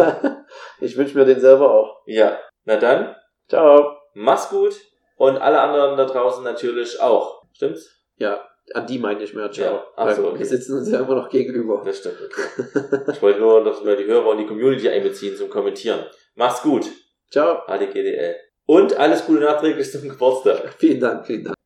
[0.81, 2.03] ich wünsche mir den selber auch.
[2.07, 3.17] Ja, na dann,
[3.49, 3.97] Ciao.
[4.15, 4.77] mach's gut.
[5.17, 7.43] Und alle anderen da draußen natürlich auch.
[7.53, 7.91] Stimmt's?
[8.17, 8.41] Ja,
[8.73, 9.51] an die meine ich mehr.
[9.51, 9.75] Ciao.
[9.75, 10.39] Ja, ach so, Weil okay.
[10.39, 11.83] Wir sitzen uns ja immer noch gegenüber.
[11.85, 13.03] Das stimmt, okay.
[13.13, 16.07] Ich wollte nur, dass wir die Hörer und die Community einbeziehen zum Kommentieren.
[16.37, 16.87] Mach's gut.
[17.31, 17.63] Ciao.
[17.67, 18.37] HDGDL.
[18.67, 20.75] Und alles Gute nachträglich zum Geburtstag.
[20.79, 21.60] Vielen Dank, vielen Dank.